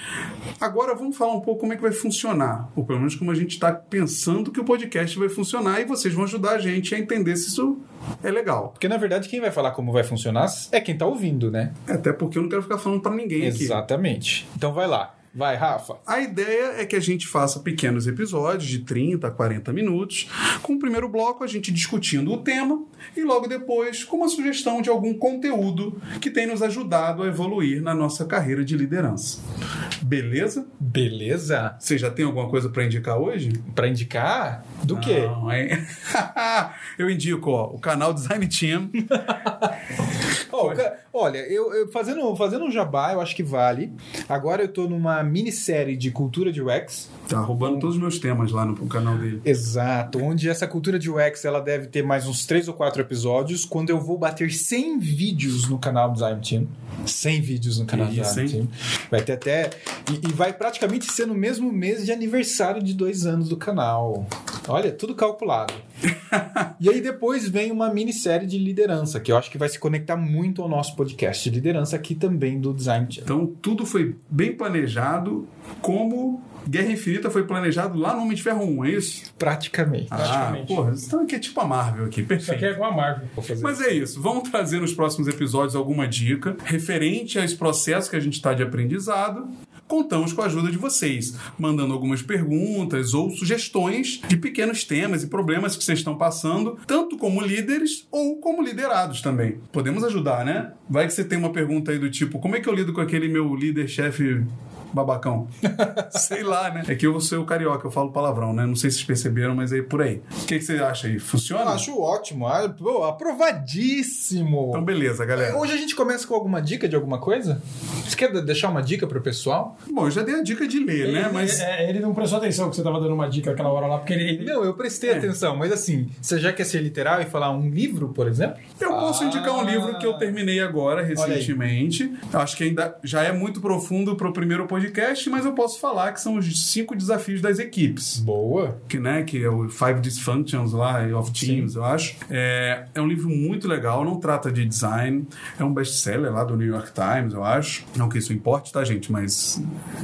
Agora 0.60 0.96
vamos 0.96 1.16
falar 1.16 1.34
um 1.34 1.42
pouco 1.42 1.62
como 1.62 1.74
é 1.74 1.76
que 1.76 1.82
vai 1.82 1.92
funcionar, 1.92 2.70
ou 2.76 2.84
pelo 2.84 3.00
menos 3.00 3.16
como 3.16 3.32
a 3.32 3.36
gente 3.36 3.52
está 3.52 3.72
pensando 3.72 4.52
que 4.52 4.60
o 4.60 4.66
podcast 4.66 5.18
vai 5.18 5.30
funcionar 5.30 5.82
e 5.82 5.86
vocês 5.86 6.14
vão 6.14 6.24
ajudar 6.24 6.52
a 6.52 6.60
gente 6.60 6.94
a 6.94 7.00
entender 7.00 7.36
se 7.38 7.50
isso 7.50 7.80
é 8.24 8.32
legal. 8.32 8.70
Porque 8.70 8.88
na 8.88 8.98
verdade 8.98 9.30
quem 9.30 9.40
vai 9.40 9.52
falar 9.52 9.72
como 9.72 9.92
vai 9.92 10.04
funcionar 10.04 10.48
é 10.72 10.82
quem 10.82 10.94
está 10.94 11.06
ouvindo, 11.06 11.50
né? 11.50 11.74
Até 11.88 12.12
porque 12.12 12.38
eu 12.38 12.44
não 12.44 12.50
quero 12.50 12.64
ficar 12.64 12.78
falando 12.78 13.02
para 13.02 13.16
ninguém 13.16 13.48
aqui. 13.48 13.64
Exatamente. 13.64 14.48
Então 14.56 14.74
vai 14.74 14.88
lá. 14.88 15.15
Vai, 15.36 15.58
Rafa. 15.58 15.98
A 16.08 16.22
ideia 16.22 16.82
é 16.82 16.86
que 16.86 16.96
a 16.96 17.00
gente 17.02 17.28
faça 17.28 17.60
pequenos 17.60 18.08
episódios 18.08 18.70
de 18.70 18.80
30 18.80 19.28
a 19.28 19.32
40 19.32 19.74
minutos, 19.74 20.30
com 20.62 20.76
o 20.76 20.80
primeiro 20.80 21.10
bloco 21.10 21.44
a 21.44 21.48
gente 21.48 21.74
discutindo 21.74 22.32
o 22.32 22.38
tema 22.38 22.82
e 23.18 23.22
logo 23.22 23.46
depois 23.46 24.06
com 24.06 24.18
uma 24.18 24.30
sugestão 24.30 24.82
de 24.82 24.90
algum 24.90 25.14
conteúdo 25.14 26.02
que 26.22 26.32
tem 26.32 26.48
nos 26.48 26.62
ajudado 26.62 27.22
a 27.22 27.28
evoluir 27.28 27.82
na 27.82 27.94
nossa 27.94 28.24
carreira 28.24 28.64
de 28.64 28.78
liderança. 28.78 29.42
Beleza? 30.02 30.66
Beleza. 30.80 31.76
Você 31.80 31.98
já 31.98 32.10
tem 32.10 32.24
alguma 32.24 32.48
coisa 32.48 32.70
para 32.70 32.86
indicar 32.86 33.18
hoje? 33.18 33.52
Para 33.76 33.90
indicar? 33.90 34.64
Do 34.84 34.98
quê? 35.02 35.20
Não, 35.22 35.52
hein? 35.52 35.70
eu 36.98 37.10
indico 37.10 37.52
ó, 37.52 37.66
o 37.66 37.80
canal 37.80 38.14
Design 38.14 38.48
Team. 38.48 38.90
Olha, 41.18 41.38
eu, 41.38 41.74
eu, 41.74 41.88
fazendo, 41.88 42.36
fazendo 42.36 42.66
um 42.66 42.72
jabá, 42.72 43.14
eu 43.14 43.22
acho 43.22 43.34
que 43.34 43.42
vale. 43.42 43.90
Agora 44.28 44.64
eu 44.64 44.68
tô 44.68 44.86
numa 44.86 45.24
minissérie 45.24 45.96
de 45.96 46.12
cultura 46.12 46.52
de 46.52 46.62
UX. 46.62 47.10
Tá 47.30 47.40
roubando 47.40 47.80
todos 47.80 47.96
os 47.96 48.02
meus 48.02 48.20
temas 48.20 48.52
lá 48.52 48.66
no 48.66 48.76
canal 48.88 49.18
dele. 49.18 49.42
Exato, 49.46 50.22
onde 50.22 50.50
essa 50.50 50.68
cultura 50.68 51.00
de 51.00 51.10
UX 51.10 51.46
ela 51.46 51.62
deve 51.62 51.88
ter 51.88 52.04
mais 52.04 52.28
uns 52.28 52.46
3 52.46 52.68
ou 52.68 52.74
4 52.74 53.02
episódios, 53.02 53.64
quando 53.64 53.92
eu 53.92 54.02
vou 54.02 54.18
bater 54.18 54.52
100 54.52 55.00
vídeos 55.00 55.70
no 55.70 55.80
canal 55.80 56.12
Design 56.12 56.42
Team. 56.42 56.68
100 57.06 57.42
vídeos 57.42 57.80
no 57.80 57.86
canal 57.86 58.10
Isso, 58.10 58.22
Design? 58.22 58.50
Team. 58.50 58.68
Vai 59.10 59.22
ter 59.22 59.34
até. 59.34 59.70
E, 60.12 60.28
e 60.28 60.34
vai 60.34 60.52
praticamente 60.52 61.10
ser 61.10 61.26
no 61.26 61.34
mesmo 61.34 61.72
mês 61.72 62.06
de 62.06 62.12
aniversário 62.12 62.84
de 62.84 62.94
dois 62.94 63.26
anos 63.26 63.48
do 63.48 63.56
canal. 63.56 64.28
Olha, 64.68 64.92
tudo 64.92 65.16
calculado. 65.16 65.74
e 66.80 66.90
aí 66.90 67.02
depois 67.02 67.48
vem 67.48 67.72
uma 67.72 67.94
minissérie 67.94 68.48
de 68.48 68.58
liderança, 68.58 69.20
que 69.20 69.32
eu 69.32 69.38
acho 69.38 69.50
que 69.50 69.58
vai 69.58 69.70
se 69.70 69.80
conectar 69.80 70.16
muito 70.16 70.62
ao 70.62 70.70
nosso 70.70 70.96
podcast 70.96 71.50
de 71.50 71.56
liderança 71.56 71.96
aqui 71.96 72.16
também 72.16 72.60
do 72.60 72.74
Design 72.74 73.08
Channel. 73.10 73.24
Então, 73.24 73.56
tudo 73.62 73.86
foi 73.86 74.16
bem 74.30 74.54
planejado, 74.54 75.48
como 75.82 76.42
Guerra 76.68 76.92
Infinita 76.92 77.30
foi 77.30 77.44
planejado 77.44 77.98
lá 77.98 78.16
no 78.16 78.24
Homem 78.24 78.36
de 78.36 78.42
Ferro 78.44 78.64
1, 78.64 78.86
é 78.86 78.90
isso? 78.92 79.34
Praticamente. 79.38 80.08
Ah, 80.10 80.18
Praticamente. 80.18 80.68
porra, 80.68 80.94
então 80.96 81.22
aqui 81.22 81.36
é 81.36 81.40
tipo 81.40 81.62
a 81.62 81.66
Marvel 81.66 82.06
aqui, 82.06 82.22
Isso 82.22 82.34
aqui 82.34 82.46
perfeito. 82.46 82.66
é 82.66 82.74
com 82.74 82.86
a 82.86 82.92
Marvel. 82.92 83.28
Vou 83.36 83.44
fazer 83.44 83.62
Mas 83.62 83.82
é 83.82 83.94
isso, 83.94 84.22
vamos 84.22 84.50
trazer 84.50 84.80
nos 84.80 84.94
próximos 84.94 85.28
episódios 85.28 85.76
alguma 85.76 86.08
dica 86.08 86.58
referente 86.64 87.38
a 87.38 87.46
esse 87.46 87.56
processo 87.56 88.10
que 88.10 88.16
a 88.16 88.20
gente 88.20 88.34
está 88.34 88.54
de 88.54 88.64
aprendizado. 88.64 89.48
Contamos 89.88 90.34
com 90.34 90.42
a 90.42 90.46
ajuda 90.46 90.72
de 90.72 90.78
vocês, 90.78 91.38
mandando 91.60 91.94
algumas 91.94 92.22
perguntas 92.22 93.14
ou 93.14 93.30
sugestões 93.30 94.20
de 94.28 94.36
pequenos 94.36 94.84
temas 94.84 95.22
e 95.22 95.28
problemas 95.28 95.78
que 95.78 95.84
vocês 95.84 96.00
estão 96.00 96.18
passando, 96.18 96.78
tanto 96.88 97.18
como 97.18 97.40
líderes 97.40 98.08
ou 98.12 98.38
como 98.38 98.64
liderados 98.64 99.22
também. 99.22 99.60
Podemos 99.72 100.04
ajudar, 100.04 100.44
né? 100.44 100.72
Vai 100.90 101.06
que 101.06 101.14
você 101.14 101.24
tem 101.24 101.38
uma 101.38 101.52
pergunta 101.52 101.92
aí 101.92 102.00
do 102.00 102.10
tipo: 102.10 102.40
como 102.40 102.56
é 102.56 102.60
que 102.60 102.68
eu 102.68 102.74
lido 102.74 102.94
com 102.94 103.02
aquele 103.02 103.28
meu 103.28 103.54
líder-chefe 103.56 104.44
babacão? 104.96 105.48
Sei 106.12 106.42
lá, 106.44 106.72
né? 106.72 106.84
É 106.88 106.96
que 106.96 107.06
eu 107.06 107.20
sou 107.22 107.42
o 107.42 107.46
carioca, 107.46 107.86
eu 107.86 107.92
falo 107.92 108.12
palavrão, 108.12 108.54
né? 108.54 108.66
Não 108.66 108.76
sei 108.76 108.90
se 108.90 108.98
vocês 108.98 109.06
perceberam, 109.08 109.54
mas 109.56 109.72
é 109.74 109.82
por 109.82 110.02
aí. 110.02 110.22
O 110.42 110.46
que, 110.46 110.58
que 110.60 110.62
você 110.66 110.78
acha 110.78 111.08
aí? 111.08 111.20
Funciona? 111.20 111.64
Eu 111.64 111.70
acho 111.70 112.00
ótimo. 112.00 112.48
ah, 112.48 112.68
pô, 112.70 113.04
aprovadíssimo. 113.04 114.68
Então, 114.70 114.84
beleza, 114.84 115.26
galera. 115.26 115.58
Hoje 115.58 115.74
a 115.74 115.78
gente 115.78 115.96
começa 115.96 116.26
com 116.28 116.34
alguma 116.34 116.62
dica 116.62 116.88
de 116.88 116.96
alguma 116.96 117.18
coisa? 117.20 117.62
Você 118.08 118.16
quer 118.16 118.32
deixar 118.44 118.70
uma 118.70 118.82
dica 118.82 119.06
pro 119.08 119.22
pessoal? 119.22 119.78
Bom, 119.92 120.06
eu 120.06 120.12
já 120.12 120.22
dei 120.24 120.36
a 120.36 120.44
dica 120.44 120.68
de 120.68 120.80
ler, 120.80 121.12
né? 121.12 121.20
Ele, 121.22 121.30
Mas. 121.32 121.60
é, 121.60 121.90
ele 121.90 122.00
não 122.00 122.14
prestou 122.14 122.38
atenção 122.38 122.70
que 122.70 122.76
você 122.76 122.84
tava 122.84 123.00
dando 123.00 123.14
uma 123.14 123.28
dica 123.30 123.52
aquela 123.52 123.70
hora 123.70 123.88
lá, 123.88 123.98
porque 123.98 124.14
ele. 124.14 124.24
ele- 124.30 124.46
Não, 124.46 124.64
eu 124.64 124.74
prestei 124.74 125.10
É. 125.12 125.18
atenção, 125.18 125.56
mas 125.56 125.72
assim, 125.72 126.10
você 126.22 126.40
já 126.40 126.54
quer 126.54 126.64
ser 126.66 126.82
literal 126.82 127.22
e 127.22 127.26
falar 127.26 127.52
um 127.52 127.70
livro, 127.70 128.10
por 128.10 128.28
exemplo? 128.28 128.58
Eu 128.80 128.90
posso 128.92 129.24
Ah. 129.24 129.28
indicar 129.28 129.54
um 129.56 129.64
livro 129.64 129.98
que 129.98 130.06
eu 130.06 130.14
terminei 130.14 130.60
agora, 130.60 131.04
recentemente. 131.04 132.12
Eu 132.32 132.40
Acho 132.40 132.56
que 132.58 132.64
ainda 132.64 132.96
já 133.04 133.24
é 133.24 133.32
muito 133.32 133.60
profundo 133.60 134.16
para 134.16 134.28
o 134.30 134.34
primeiro 134.34 134.68
podcast, 134.68 134.85
mas 135.30 135.46
eu 135.46 135.54
posso 135.54 135.80
falar 135.80 136.12
que 136.12 136.22
são 136.22 136.36
os 136.36 136.68
cinco 136.68 136.96
desafios 136.96 137.42
das 137.42 137.60
equipes. 137.60 138.20
Boa. 138.20 138.80
Que, 138.88 139.00
né, 139.00 139.24
que 139.24 139.44
é 139.44 139.50
o 139.50 139.70
Five 139.70 140.00
Dysfunctions 140.02 140.74
lá, 140.74 141.06
of 141.18 141.32
Teams, 141.32 141.76
eu 141.76 141.84
acho. 141.84 142.16
É, 142.30 142.86
é 142.94 143.02
um 143.02 143.08
livro 143.08 143.30
muito 143.30 143.68
legal, 143.68 144.04
não 144.04 144.20
trata 144.20 144.52
de 144.52 144.66
design. 144.66 145.28
É 145.60 145.64
um 145.64 145.74
best-seller 145.74 146.32
lá 146.32 146.44
do 146.44 146.56
New 146.56 146.68
York 146.68 146.92
Times, 146.94 147.34
eu 147.34 147.44
acho. 147.44 147.86
Não 147.96 148.10
que 148.10 148.18
isso 148.18 148.34
importe, 148.34 148.72
tá, 148.72 148.84
gente? 148.84 149.12
Mas 149.12 149.62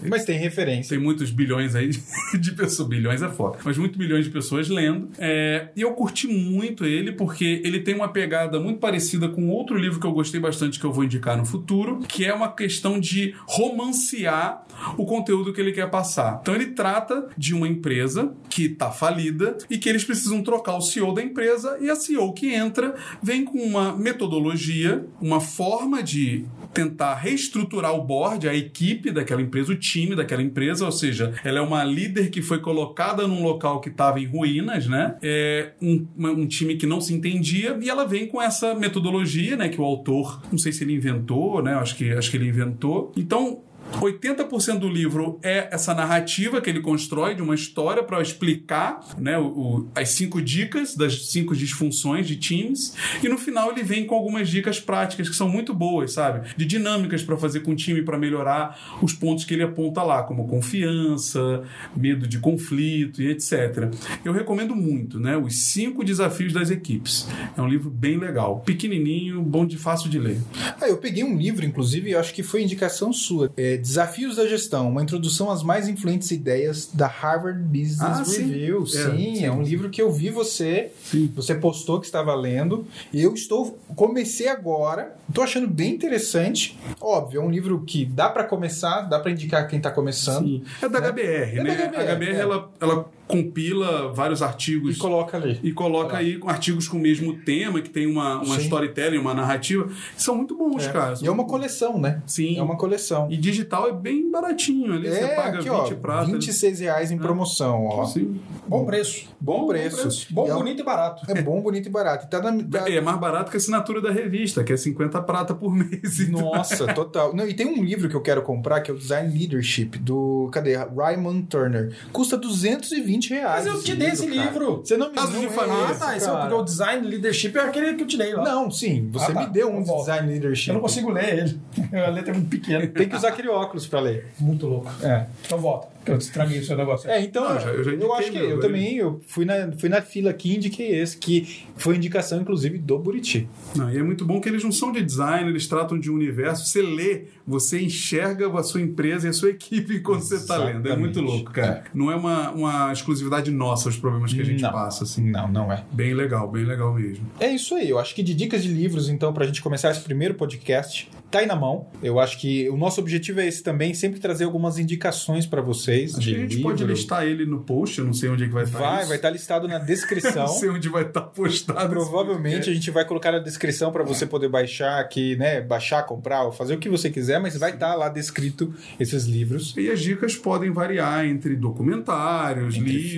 Mas 0.08 0.26
tem 0.26 0.38
referência. 0.38 0.96
tem 0.96 1.04
muitos 1.04 1.32
bilhões 1.32 1.76
aí 1.76 1.90
de 2.40 2.52
pessoas. 2.52 2.90
Bilhões 2.90 3.22
é 3.22 3.30
foda. 3.30 3.60
Mas 3.64 3.78
muitos 3.78 3.98
bilhões 3.98 4.26
de 4.26 4.32
pessoas 4.32 4.70
lendo. 4.70 5.10
É, 5.18 5.70
e 5.76 5.82
eu 5.82 5.94
curti 5.94 6.28
muito 6.28 6.86
ele 6.86 7.12
porque 7.12 7.62
ele 7.64 7.80
tem 7.80 7.96
uma 7.96 8.10
pegada 8.10 8.60
muito 8.60 8.80
parecida 8.80 9.28
com 9.30 9.50
outro 9.50 9.78
livro 9.78 10.00
que 10.00 10.06
eu 10.06 10.12
gostei 10.12 10.40
bastante 10.40 10.80
que 10.80 10.86
eu 10.86 10.92
vou 10.92 11.04
indicar 11.04 11.38
no 11.38 11.46
futuro, 11.46 12.00
que 12.08 12.26
é 12.26 12.34
uma 12.34 12.52
questão 12.52 13.00
de 13.00 13.36
romancear 13.46 14.64
o 14.98 15.06
conteúdo 15.06 15.54
que 15.54 15.62
ele 15.62 15.72
quer 15.72 15.90
passar. 15.90 16.40
Então 16.42 16.56
ele 16.56 16.68
trata 16.68 17.28
de 17.38 17.54
uma 17.54 17.68
empresa 17.68 18.34
que 18.50 18.66
está 18.66 18.92
falida 18.92 19.58
e 19.70 19.78
que 19.78 19.90
eles 19.90 20.04
precisam 20.04 20.42
trocar 20.44 20.76
o 20.76 20.82
CEO 20.82 21.14
da 21.14 21.22
empresa 21.22 21.78
e 21.80 21.90
a 21.90 21.96
CEO 21.96 22.34
que 22.34 22.54
entra 22.54 22.96
vem 23.22 23.46
com 23.46 23.58
uma 23.60 23.96
metodologia, 23.96 25.06
uma 25.22 25.40
forma 25.40 26.02
de 26.04 26.46
tentar 26.74 27.16
reestruturar 27.16 27.94
o 27.94 28.04
board, 28.04 28.48
a 28.48 28.56
equipe 28.56 29.12
daquela 29.12 29.42
empresa, 29.42 29.74
o 29.74 29.76
time 29.76 30.16
daquela 30.16 30.42
empresa, 30.42 30.86
ou 30.86 30.92
seja, 30.92 31.34
ela 31.44 31.60
é 31.60 31.62
uma 31.62 31.84
líder 31.84 32.30
que 32.30 32.42
foi 32.42 32.60
colocada 32.60 33.28
num 33.28 33.44
local 33.44 33.82
que 33.82 33.90
estava 33.90 34.20
em 34.20 34.26
ruínas, 34.26 34.88
né? 34.88 35.16
É 35.22 35.74
um, 35.82 36.08
um 36.18 36.48
time 36.48 36.76
que 36.76 36.86
não 36.86 37.02
se 37.02 37.14
entendia 37.14 37.78
e 37.82 37.90
ela 37.90 38.06
vem 38.06 38.28
com 38.28 38.42
essa 38.42 38.74
metodologia, 38.74 39.56
né? 39.56 39.70
Que 39.70 39.80
o 39.80 39.84
autor, 39.84 40.42
não 40.52 40.58
sei 40.58 40.72
se 40.72 40.84
ele 40.84 40.94
inventou, 40.94 41.62
né? 41.62 41.74
Acho 41.74 41.96
que, 41.96 42.12
acho 42.12 42.32
que 42.32 42.38
ele 42.38 42.48
inventou. 42.48 43.12
Então, 43.18 43.62
80% 44.00 44.80
do 44.80 44.88
livro 44.90 45.40
é 45.44 45.68
essa 45.72 45.94
narrativa 45.94 46.62
que 46.62 46.70
ele 46.70 46.80
constrói 46.82 47.36
de 47.36 47.42
uma 47.42 47.56
história 47.56 48.04
para 48.04 48.22
explicar 48.22 49.00
né, 49.18 49.38
o- 49.38 49.44
o- 49.46 49.88
as 49.96 50.10
cinco 50.10 50.42
dicas 50.42 50.96
das 50.96 51.28
cinco 51.32 51.56
disfunções 51.56 52.28
de 52.28 52.36
times 52.36 52.96
e 53.24 53.28
no 53.30 53.38
final 53.38 53.72
ele 53.72 53.84
vem 53.84 54.06
com 54.06 54.16
algumas 54.16 54.50
dicas 54.50 54.80
práticas 54.80 55.30
que 55.30 55.36
são 55.36 55.50
muito 55.50 55.74
boas, 55.74 56.14
sabe? 56.14 56.50
De 56.56 56.66
dinâmicas 56.66 57.22
para 57.24 57.38
fazer 57.38 57.62
com 57.62 57.72
o 57.72 57.76
time 57.76 58.02
para 58.02 58.18
melhorar 58.18 59.00
os 59.02 59.14
pontos 59.14 59.46
que 59.46 59.54
ele 59.54 59.64
aponta 59.64 60.02
lá, 60.04 60.24
como 60.24 60.48
confiança, 60.48 61.64
medo 61.96 62.28
de 62.28 62.40
conflito 62.40 63.22
e 63.22 63.28
etc. 63.30 63.90
Eu 64.24 64.34
recomendo 64.34 64.76
muito, 64.76 65.20
né? 65.20 65.38
Os 65.38 65.64
cinco 65.64 66.04
desafios 66.04 66.54
das 66.54 66.70
equipes. 66.70 67.28
É 67.56 67.62
um 67.62 67.68
livro 67.68 67.90
bem 67.90 68.18
legal, 68.18 68.60
pequenininho, 68.62 69.42
bom 69.42 69.66
de 69.66 69.78
fácil 69.78 70.10
de 70.10 70.20
ler. 70.20 70.38
Ah, 70.80 70.88
eu 70.88 70.98
peguei 70.98 71.24
um 71.24 71.38
livro, 71.38 71.66
inclusive, 71.66 72.12
eu 72.12 72.20
acho 72.20 72.34
que 72.34 72.44
foi 72.44 72.64
indicação 72.64 73.12
sua. 73.14 73.52
É 73.58 73.78
Desafios 73.82 74.36
da 74.38 74.48
Gestão, 74.48 74.90
uma 74.90 75.02
introdução 75.04 75.50
às 75.52 75.64
mais 75.64 75.88
influentes 75.88 76.32
ideias 76.32 76.90
da 76.94 77.08
Harvard 77.08 77.60
Business 77.64 78.02
Ah, 78.02 78.24
sim. 78.26 78.44
Review. 78.46 78.84
É, 78.84 78.86
sim, 78.88 79.36
sim. 79.36 79.46
é 79.46 79.52
um 79.52 79.62
livro 79.62 79.90
que 79.90 80.02
eu 80.02 80.12
vi 80.12 80.30
você, 80.30 80.92
Sim. 81.04 81.32
você 81.36 81.56
postou 81.56 82.00
que 82.00 82.06
estava 82.06 82.34
lendo, 82.36 82.86
eu 83.14 83.34
estou 83.34 83.78
comecei 83.96 84.48
agora, 84.48 85.16
estou 85.28 85.44
achando 85.44 85.68
bem 85.68 85.94
interessante. 85.94 86.78
Óbvio, 87.00 87.42
é 87.42 87.44
um 87.44 87.50
livro 87.50 87.82
que 87.86 88.06
dá 88.06 88.30
para 88.30 88.44
começar, 88.44 89.02
dá 89.02 89.20
para 89.20 89.32
indicar 89.32 89.68
quem 89.68 89.78
está 89.78 89.90
começando 89.92 90.46
Sim. 90.46 90.64
É 90.82 90.88
da 90.88 91.00
Né? 91.02 91.08
HBR, 91.12 91.58
É 91.60 91.64
né? 91.64 91.76
da 91.76 91.84
a 91.86 91.88
HBR, 91.88 92.16
HBR, 92.16 92.32
é. 92.36 92.40
ela, 92.40 92.72
ela 92.80 93.10
compila 93.32 94.12
vários 94.14 94.42
artigos 94.42 94.96
e 94.96 95.00
coloca 95.00 95.38
ali. 95.38 95.60
e 95.64 95.72
coloca 95.72 96.18
aí 96.18 96.38
com 96.38 96.50
artigos 96.50 96.88
com 96.88 96.98
o 96.98 97.00
mesmo 97.00 97.34
tema, 97.38 97.82
que 97.82 97.90
tem 97.90 98.06
uma, 98.08 98.36
uma 98.42 98.56
Sim. 98.56 98.62
storytelling, 98.64 99.18
uma 99.18 99.34
narrativa. 99.34 99.88
São 100.18 100.36
muito 100.36 100.56
bons, 100.58 100.86
É. 100.88 100.92
cara. 100.92 101.16
E 101.22 101.28
é 101.28 101.32
uma 101.32 101.46
coleção, 101.46 102.00
né? 102.00 102.22
Sim. 102.26 102.58
É 102.58 102.62
uma 102.64 102.78
coleção. 102.78 103.28
E 103.32 103.38
digital 103.38 103.88
é 103.88 103.94
bem 103.94 104.30
baratinho 104.32 104.94
ali. 104.94 105.10
você 105.10 105.20
É, 105.20 105.36
paga 105.36 105.60
aqui, 105.60 105.70
20 105.70 105.72
ó, 105.72 105.96
prata. 105.96 106.32
26 106.32 106.80
reais 106.80 107.12
em 107.12 107.18
promoção, 107.18 107.86
ó. 107.86 108.06
Sim. 108.06 108.40
Bom 108.68 108.86
preço. 108.86 109.26
Bom 109.40 109.68
preço. 109.68 110.28
Bom, 110.32 110.48
é 110.48 110.54
bonito 110.54 110.82
e 110.82 110.84
barato. 110.84 111.30
É 111.32 111.42
bom, 111.42 111.62
bonito 111.62 111.88
e 111.88 111.90
barato. 111.92 112.26
E 112.26 112.30
tá 112.30 112.40
na, 112.42 112.52
tá- 112.64 112.90
É 112.90 113.02
mais 113.02 113.20
barato 113.20 113.50
que 113.52 113.58
a 113.58 113.60
assinatura 113.60 114.02
da 114.02 114.12
revista, 114.12 114.64
que 114.64 114.72
é 114.74 114.78
50 114.78 115.22
prata 115.22 115.54
por 115.54 115.74
mês. 115.76 116.20
então. 116.20 116.42
Nossa, 116.42 116.88
total. 116.94 117.36
Não, 117.36 117.48
e 117.48 117.54
tem 117.54 117.66
um 117.68 117.84
livro 117.84 118.08
que 118.10 118.16
eu 118.16 118.22
quero 118.22 118.42
comprar 118.42 118.82
que 118.82 118.90
é 118.92 118.94
o 118.94 118.98
Design 118.98 119.38
Leadership 119.38 119.98
do. 120.00 120.50
Cadê? 120.52 120.76
Raymond 120.76 121.44
Turner. 121.48 121.94
Custa 122.12 122.38
220 122.38 123.21
reais. 123.30 123.66
Mas 123.66 123.74
eu 123.76 123.82
te 123.84 123.96
dei 123.96 124.10
esse 124.10 124.28
cara. 124.28 124.42
livro. 124.46 124.78
Você 124.84 124.98
não 124.98 125.10
me 125.10 125.16
não 125.16 125.26
de 125.28 125.50
família. 125.50 125.86
Ah, 125.90 125.96
tá. 125.96 126.18
Esse 126.18 126.30
é 126.30 126.32
porque 126.36 126.54
o 126.54 126.64
design 126.64 127.08
leadership 127.08 127.56
é 127.58 127.62
aquele 127.62 127.94
que 127.96 128.04
eu 128.04 128.08
te 128.08 128.18
dei 128.18 128.34
lá. 128.34 128.44
Não, 128.44 128.70
sim. 128.72 129.10
Você 129.12 129.32
Ah, 129.32 129.34
tá. 129.34 129.40
me 129.42 129.54
deu 129.54 129.70
um 129.72 129.84
Eu. 129.86 129.98
Design 129.98 130.28
Leadership. 130.32 130.70
Eu 130.70 130.74
não 130.76 130.82
consigo 130.82 131.10
ler 131.12 131.40
ele. 131.40 131.60
A 132.06 132.10
letra 132.10 132.32
é 132.32 132.34
muito 132.34 132.50
pequena. 132.50 132.88
Tem 132.88 133.08
que 133.10 133.16
usar 133.16 133.30
aquele 133.30 133.50
óculos 133.50 133.86
pra 133.88 134.00
ler. 134.00 134.28
Muito 134.40 134.66
louco. 134.68 134.90
É. 135.04 135.28
Então 135.46 135.58
volta, 135.60 135.88
que 136.06 136.12
eu 136.12 136.18
estraguei 136.18 136.60
o 136.60 136.66
seu 136.66 136.76
negócio. 136.78 137.10
É, 137.10 137.22
então 137.22 137.44
Não, 137.44 137.56
eu 137.56 137.60
já- 137.62 137.70
eu 137.72 137.84
já 137.84 137.92
indiquei 137.94 138.12
acho 138.16 138.32
que 138.32 138.38
meu, 138.38 138.44
eu 138.46 138.50
eu- 138.56 138.60
também 138.60 138.96
eu 138.98 139.22
fui 139.28 139.46
na, 139.46 139.72
fui 139.78 139.90
na 139.90 140.02
fila 140.02 140.30
aqui 140.32 140.52
e 140.54 140.56
indiquei 140.58 140.96
esse, 140.96 141.18
que 141.18 141.64
foi 141.76 141.96
indicação, 141.96 142.42
inclusive, 142.42 142.78
do 142.78 142.98
Buriti. 142.98 143.48
Não, 143.76 143.92
e 143.92 143.98
é 143.98 144.04
muito 144.04 144.26
bom 144.26 144.40
que 144.40 144.48
eles 144.50 144.64
não 144.64 144.72
são 144.72 144.92
de 144.92 145.02
design, 145.04 145.50
eles 145.50 145.68
tratam 145.68 146.00
de 146.00 146.10
um 146.10 146.16
universo. 146.16 146.66
Você 146.66 146.82
lê, 146.82 147.26
você 147.46 147.82
enxerga 147.82 148.48
a 148.58 148.64
sua 148.64 148.82
empresa 148.82 149.28
e 149.28 149.30
a 149.30 149.34
sua 149.34 149.50
equipe 149.52 150.00
quando 150.00 150.22
você 150.22 150.36
está 150.36 150.58
lendo. 150.58 150.88
É 150.88 150.96
muito 150.96 151.20
Exatamente. 151.20 151.36
louco, 151.36 151.52
cara. 151.52 151.84
Não 151.94 152.12
é 152.12 152.16
uma, 152.16 152.52
uma 152.52 152.92
exclusividade 153.12 153.52
nossa 153.52 153.90
os 153.90 153.98
problemas 153.98 154.34
que 154.34 154.42
a 154.42 154.46
gente 154.46 154.62
Não. 154.62 154.72
passa, 154.72 155.04
assim. 155.04 155.30
Não, 155.30 155.48
não 155.48 155.72
é. 155.72 155.84
Bem 155.92 156.14
legal, 156.14 156.50
bem 156.50 156.64
legal 156.64 156.94
mesmo. 156.94 157.26
É 157.40 157.50
isso 157.50 157.76
aí. 157.76 157.90
Eu 157.90 158.00
acho 158.00 158.16
que 158.16 158.24
de 158.24 158.34
dicas 158.34 158.64
de 158.64 158.70
livros, 158.70 159.10
então, 159.10 159.34
pra 159.34 159.46
gente 159.46 159.62
começar 159.62 159.92
esse 159.92 160.02
primeiro 160.02 160.34
podcast, 160.36 161.10
tá 161.32 161.40
aí 161.40 161.46
na 161.46 161.56
mão. 161.56 161.88
Eu 162.04 162.20
acho 162.20 162.38
que 162.40 162.70
o 162.70 162.78
nosso 162.78 163.00
objetivo 163.02 163.40
é 163.40 163.48
esse 163.48 163.64
também, 163.64 163.94
sempre 163.94 164.20
trazer 164.20 164.44
algumas 164.44 164.78
indicações 164.78 165.46
pra 165.46 165.62
vocês 165.62 166.12
Acho 166.16 166.22
de 166.22 166.32
que 166.32 166.36
a 166.38 166.40
gente 166.42 166.56
livro. 166.58 166.64
pode 166.70 166.84
listar 166.84 167.26
ele 167.26 167.46
no 167.46 167.62
post, 167.62 168.00
eu 168.00 168.06
não 168.06 168.14
sei 168.14 168.30
onde 168.30 168.44
é 168.44 168.48
que 168.48 168.54
vai 168.54 168.64
estar. 168.64 168.78
Vai, 168.80 169.00
isso. 169.00 169.08
vai 169.08 169.16
estar 169.18 169.30
listado 169.30 169.68
na 169.68 169.78
descrição. 169.80 170.46
Não 170.46 170.54
sei 170.54 170.70
onde 170.70 170.90
vai 170.90 171.04
estar 171.04 171.22
postado. 171.22 171.90
Provavelmente 171.90 172.70
a 172.70 172.74
gente 172.74 172.92
vai 172.92 173.06
colocar 173.06 173.32
na 173.32 173.40
descrição 173.40 173.92
para 173.92 174.04
você 174.04 174.26
poder 174.26 174.50
baixar 174.50 175.00
aqui, 175.00 175.36
né? 175.38 175.62
Baixar, 175.62 176.04
comprar 176.04 176.44
ou 176.44 176.52
fazer 176.52 176.76
o 176.76 176.78
que 176.78 176.90
você 176.90 177.10
quiser, 177.10 177.40
mas 177.40 177.58
vai 177.58 177.72
estar 177.72 177.96
lá 177.96 178.10
descrito 178.10 178.74
esses 179.00 179.26
livros. 179.26 179.74
E 179.78 179.90
as 179.90 180.00
dicas 180.00 180.36
podem 180.36 180.72
variar 180.72 181.26
entre 181.26 181.56
documentários, 181.56 182.76
Entre 182.76 182.92
livros, 182.92 183.14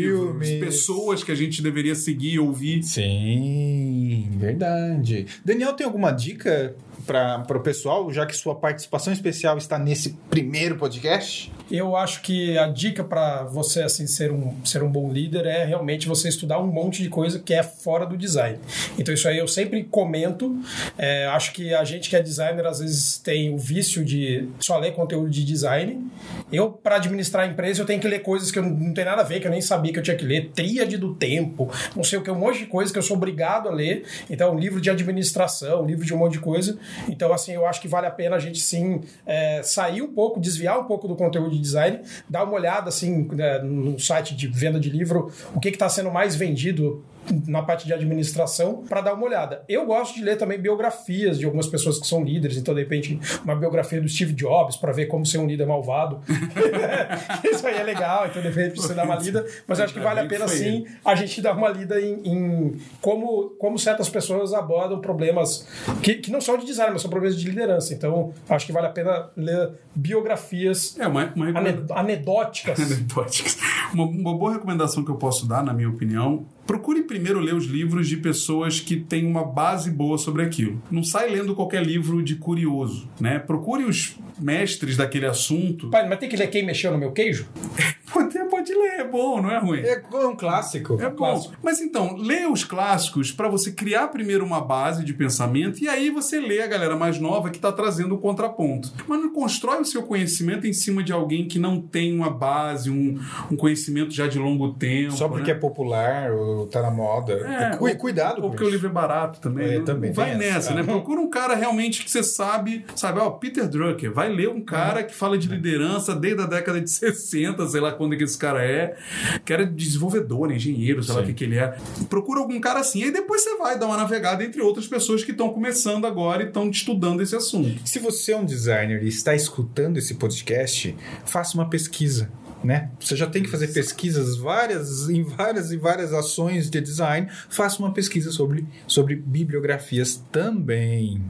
filmes. 0.48 0.50
pessoas 0.60 1.24
que 1.24 1.32
a 1.32 1.36
gente 1.36 1.62
deveria 1.62 1.96
seguir 1.96 2.34
e 2.34 2.40
ouvir. 2.40 2.84
Sim, 2.84 4.30
verdade. 4.34 5.26
Daniel, 5.44 5.74
tem 5.74 5.86
alguma 5.86 6.12
dica 6.12 6.76
para 7.06 7.58
o 7.58 7.60
pessoal, 7.60 8.12
já 8.12 8.26
que 8.26 8.36
sua 8.36 8.56
participação 8.56 9.12
especial 9.12 9.58
está 9.58 9.78
nesse 9.78 10.12
primeiro 10.30 10.76
podcast? 10.78 11.52
Eu 11.72 11.96
acho 11.96 12.22
que 12.22 12.58
a 12.58 12.68
dica 12.68 13.04
para 13.04 13.44
você 13.44 13.82
assim 13.82 14.06
ser 14.06 14.32
um, 14.32 14.54
ser 14.66 14.84
um 14.84 14.90
bom 14.90 15.12
líder 15.12 15.46
é 15.46 15.64
realmente 15.64 16.08
você 16.08 16.28
estudar 16.28 16.60
um 16.60 16.68
monte 16.68 17.02
de 17.02 17.10
coisa 17.10 17.40
que 17.40 17.54
é 17.54 17.64
fora 17.64 18.06
do 18.06 18.18
design. 18.18 18.60
Então 18.98 19.14
isso 19.14 19.28
aí 19.28 19.38
eu 19.38 19.48
sempre 19.48 19.84
comento. 19.84 20.56
É, 20.98 21.26
acho 21.28 21.54
que 21.54 21.74
a 21.74 21.84
gente 21.84 22.10
que 22.10 22.16
é 22.16 22.22
designer 22.22 22.66
às 22.66 22.80
vezes 22.80 23.18
tem 23.18 23.54
o 23.54 23.58
vício 23.58 24.04
de 24.04 24.48
só 24.60 24.78
ler 24.78 24.94
conteúdo 24.94 25.30
de 25.30 25.44
design. 25.44 26.06
Eu 26.52 26.70
para 26.70 26.98
administrar 26.98 27.48
a 27.48 27.48
empresa 27.48 27.82
eu 27.82 27.86
tenho 27.86 28.00
que 28.00 28.08
ler 28.08 28.20
coisas 28.20 28.52
que 28.52 28.60
eu 28.60 28.64
não 28.64 28.94
tem 28.94 29.06
nada 29.06 29.22
a 29.22 29.26
ver, 29.26 29.40
que 29.40 29.48
eu 29.48 29.52
nem 29.52 29.62
sabia 29.62 29.94
que 29.94 30.00
eu 30.00 30.04
tinha 30.04 30.18
que 30.18 30.26
ler. 30.26 30.52
Tríade 30.54 30.98
do 30.98 31.16
tempo, 31.16 31.72
não 31.96 32.04
sei 32.04 32.20
o 32.20 32.22
que, 32.22 32.30
um 32.30 32.36
monte 32.36 32.60
de 32.60 32.66
coisa 32.66 32.92
que 32.92 33.00
eu 33.00 33.04
sou 33.04 33.16
obrigado 33.16 33.70
a 33.70 33.72
ler. 33.72 34.04
Então 34.30 34.58
livro 34.58 34.82
de 34.82 34.90
administração, 34.90 35.86
livro 35.86 36.06
de 36.06 36.14
um 36.14 36.18
monte 36.18 36.34
de 36.34 36.40
coisa. 36.40 36.78
Então 37.08 37.32
assim 37.32 37.54
eu 37.54 37.66
acho 37.66 37.82
que 37.82 37.88
vale 37.88 38.06
a 38.06 38.12
pena 38.12 38.36
a 38.36 38.40
gente 38.40 38.60
sim 38.60 39.02
é, 39.26 39.64
sair 39.64 40.02
um 40.02 40.14
pouco, 40.14 40.40
desviar 40.40 40.78
um 40.78 40.84
pouco 40.84 41.08
do 41.08 41.16
conteúdo 41.16 41.53
de 41.54 41.60
design, 41.60 42.02
dar 42.30 42.44
uma 42.44 42.54
olhada 42.54 42.90
assim 42.90 43.28
né, 43.32 43.60
no 43.60 44.00
site 44.00 44.36
de 44.36 44.48
venda 44.48 44.80
de 44.80 44.90
livro, 44.90 45.32
o 45.54 45.60
que 45.60 45.70
está 45.70 45.88
sendo 45.88 46.12
mais 46.12 46.36
vendido 46.36 47.04
na 47.48 47.62
parte 47.62 47.86
de 47.86 47.94
administração 47.94 48.84
para 48.88 49.02
dar 49.02 49.14
uma 49.14 49.26
olhada. 49.26 49.64
Eu 49.68 49.86
gosto 49.86 50.16
de 50.16 50.24
ler 50.24 50.38
também 50.38 50.60
biografias 50.60 51.40
de 51.40 51.46
algumas 51.46 51.68
pessoas 51.68 52.00
que 52.00 52.08
são 52.08 52.24
líderes, 52.24 52.58
então 52.58 52.74
de 52.74 52.82
repente 52.82 53.20
uma 53.44 53.56
biografia 53.56 54.02
do 54.02 54.08
Steve 54.08 54.34
Jobs 54.34 54.76
para 54.76 54.92
ver 54.92 55.06
como 55.08 55.26
ser 55.26 55.38
um 55.38 55.48
líder 55.48 55.66
malvado. 55.66 56.22
Isso 57.44 57.66
aí 57.66 57.76
é 57.76 57.84
legal, 57.84 58.28
então 58.28 58.42
de 58.42 58.50
repente 58.50 58.82
você 58.82 58.94
dá 58.94 59.04
uma 59.04 59.16
lida, 59.16 59.46
mas 59.68 59.80
acho 59.80 59.94
que 59.94 60.00
vale 60.00 60.20
a 60.20 60.26
pena 60.26 60.48
sim 60.48 60.86
a 61.04 61.16
gente 61.16 61.42
dar 61.42 61.56
uma 61.56 61.70
lida 61.70 62.00
em, 62.02 62.22
em, 62.24 62.78
como, 63.02 63.52
como 63.52 63.78
certas 63.78 64.10
pessoas 64.10 64.54
abordam 64.54 65.00
problemas 65.00 65.68
que, 66.02 66.16
que 66.16 66.32
não 66.32 66.42
são 66.42 66.58
de 66.58 66.66
design, 66.66 66.92
mas 66.94 67.02
são 67.02 67.10
problemas 67.10 67.40
de 67.40 67.48
liderança. 67.48 67.94
Então 67.94 68.34
acho 68.50 68.66
que 68.66 68.72
vale 68.72 68.88
a 68.88 68.90
pena 68.90 69.30
ler 69.36 69.72
biografias 69.96 70.98
é, 71.00 71.08
uma, 71.08 71.32
uma 71.36 71.48
anedóticas. 71.96 72.80
anedóticas. 72.80 73.58
Uma, 73.94 74.06
uma 74.06 74.38
boa 74.38 74.54
recomendação 74.54 75.04
que 75.04 75.12
eu 75.12 75.16
posso 75.16 75.48
dar, 75.48 75.64
na 75.64 75.74
minha 75.74 75.90
opinião, 75.90 76.46
procure 76.66 77.04
primeiro 77.04 77.40
ler 77.40 77.54
os 77.54 77.66
livros 77.66 78.08
de 78.08 78.18
pessoas 78.18 78.80
que 78.80 78.98
têm 78.98 79.26
uma 79.26 79.44
base 79.44 79.92
boa 79.92 80.18
sobre 80.18 80.44
aquilo. 80.44 80.82
Não 80.90 81.04
sai 81.04 81.30
lendo 81.30 81.56
qualquer 81.56 81.84
livro 81.86 82.22
de 82.22 82.36
curioso, 82.36 83.10
né? 83.20 83.40
Procure 83.40 83.84
os 83.84 84.18
mestres 84.40 84.98
daquele 84.98 85.26
assunto. 85.26 85.90
Pai, 85.90 86.08
mas 86.08 86.20
tem 86.20 86.30
que 86.30 86.36
ler 86.36 86.48
quem 86.48 86.66
mexeu 86.66 86.92
no 86.92 86.98
meu 86.98 87.12
queijo? 87.12 87.48
pode, 88.14 88.38
pode 88.74 88.88
ler, 88.88 89.00
é 89.00 89.04
bom, 89.08 89.42
não 89.42 89.52
é 89.52 89.58
ruim. 89.60 89.80
É 89.82 90.02
um 90.26 90.36
clássico. 90.36 91.02
É 91.02 91.10
bom. 91.10 91.16
clássico. 91.16 91.54
Mas 91.62 91.80
então, 91.80 92.16
lê 92.18 92.46
os 92.46 92.64
clássicos 92.64 93.32
para 93.32 93.48
você 93.48 93.72
criar 93.72 94.08
primeiro 94.08 94.46
uma 94.46 94.62
base 94.62 95.04
de 95.04 95.14
pensamento 95.14 95.82
e 95.84 95.88
aí 95.88 96.10
você 96.10 96.40
lê 96.40 96.62
a 96.62 96.68
galera 96.68 96.96
mais 96.96 97.20
nova 97.20 97.50
que 97.50 97.58
está 97.58 97.72
trazendo 97.72 98.16
o 98.16 98.18
contraponto. 98.18 98.92
Mas 99.08 99.20
não 99.20 99.32
constrói 99.32 99.82
o 99.82 99.86
seu 99.86 100.04
conhecimento 100.04 100.68
em 100.68 100.74
cima 100.74 101.04
de 101.04 101.12
alguém 101.14 101.48
que 101.48 101.60
não 101.60 101.82
tem 101.82 102.16
uma 102.16 102.30
base, 102.30 102.90
um, 102.90 103.20
um 103.52 103.56
conhecimento 103.56 104.12
já 104.12 104.28
de 104.28 104.38
longo 104.40 104.74
tempo. 104.74 105.14
Só 105.14 105.28
porque 105.28 105.52
né? 105.52 105.58
é 105.58 105.60
popular 105.60 106.32
ou 106.32 106.68
tá 106.68 106.82
na 106.82 106.92
moda. 106.92 107.34
É, 107.34 107.78
Cu- 107.78 107.94
cuidado 107.98 108.42
Ou 108.44 108.50
porque 108.50 108.64
o 108.64 108.70
livro 108.70 108.88
é 108.88 108.92
barato 108.92 109.40
também. 109.40 109.68
É, 109.74 109.78
Não- 109.78 109.86
também 109.86 110.12
vai 110.12 110.32
tem 110.38 110.48
essa. 110.48 110.54
nessa, 110.54 110.74
né? 110.74 110.84
Procura 110.84 111.20
um 111.20 111.30
cara 111.30 111.56
realmente 111.56 112.04
que 112.04 112.12
você 112.12 112.24
sabe, 112.24 112.86
sabe, 112.96 113.20
ó, 113.20 113.30
Peter 113.32 113.68
Drucker. 113.68 114.12
Vai 114.14 114.30
ler 114.30 114.50
um 114.50 114.62
cara 114.62 115.04
que 115.04 115.14
fala 115.14 115.38
de 115.38 115.48
liderança 115.48 116.16
desde 116.16 116.42
a 116.42 116.46
década 116.46 116.80
de 116.82 116.90
60, 116.90 117.68
sei 117.68 117.82
lá 117.82 117.92
quando 117.92 118.18
que 118.18 118.24
esse 118.24 118.38
cara 118.38 118.63
é, 118.64 118.96
que 119.44 119.54
era 119.54 119.66
desenvolvedor, 119.66 120.52
engenheiro, 120.52 121.04
sei 121.04 121.14
lá 121.14 121.22
o 121.22 121.24
Sim. 121.24 121.30
que, 121.30 121.36
que 121.36 121.44
ele 121.44 121.58
é. 121.58 121.78
Procura 122.10 122.40
algum 122.40 122.60
cara 122.60 122.80
assim, 122.80 123.04
aí 123.04 123.12
depois 123.12 123.42
você 123.42 123.56
vai 123.58 123.78
dar 123.78 123.88
uma 123.88 123.98
navegada 123.98 124.44
entre 124.44 124.62
outras 124.62 124.88
pessoas 124.88 125.24
que 125.24 125.32
estão 125.32 125.50
começando 125.50 126.06
agora 126.06 126.44
e 126.44 126.48
estão 126.48 126.70
estudando 126.70 127.22
esse 127.22 127.36
assunto. 127.36 127.80
Se 127.86 128.00
você 128.00 128.34
é 128.34 128.38
um 128.38 128.46
designer 128.46 129.04
e 129.04 129.08
está 129.08 129.36
escutando 129.36 129.98
esse 129.98 130.16
podcast, 130.16 130.96
faça 131.26 131.58
uma 131.58 131.70
pesquisa. 131.70 132.30
Né? 132.64 132.90
Você 133.00 133.16
já 133.16 133.28
tem 133.28 133.44
que 133.44 133.50
fazer 133.50 133.68
pesquisas 133.68 134.38
várias 134.38 135.10
em 135.10 135.24
várias 135.24 135.72
e 135.72 135.78
várias 135.78 136.14
ações 136.14 136.70
de 136.70 136.80
design. 136.80 137.28
Faça 137.50 137.80
uma 137.80 137.94
pesquisa 137.94 138.32
sobre, 138.32 138.66
sobre 138.88 139.16
bibliografias 139.16 140.24
também. 140.32 141.22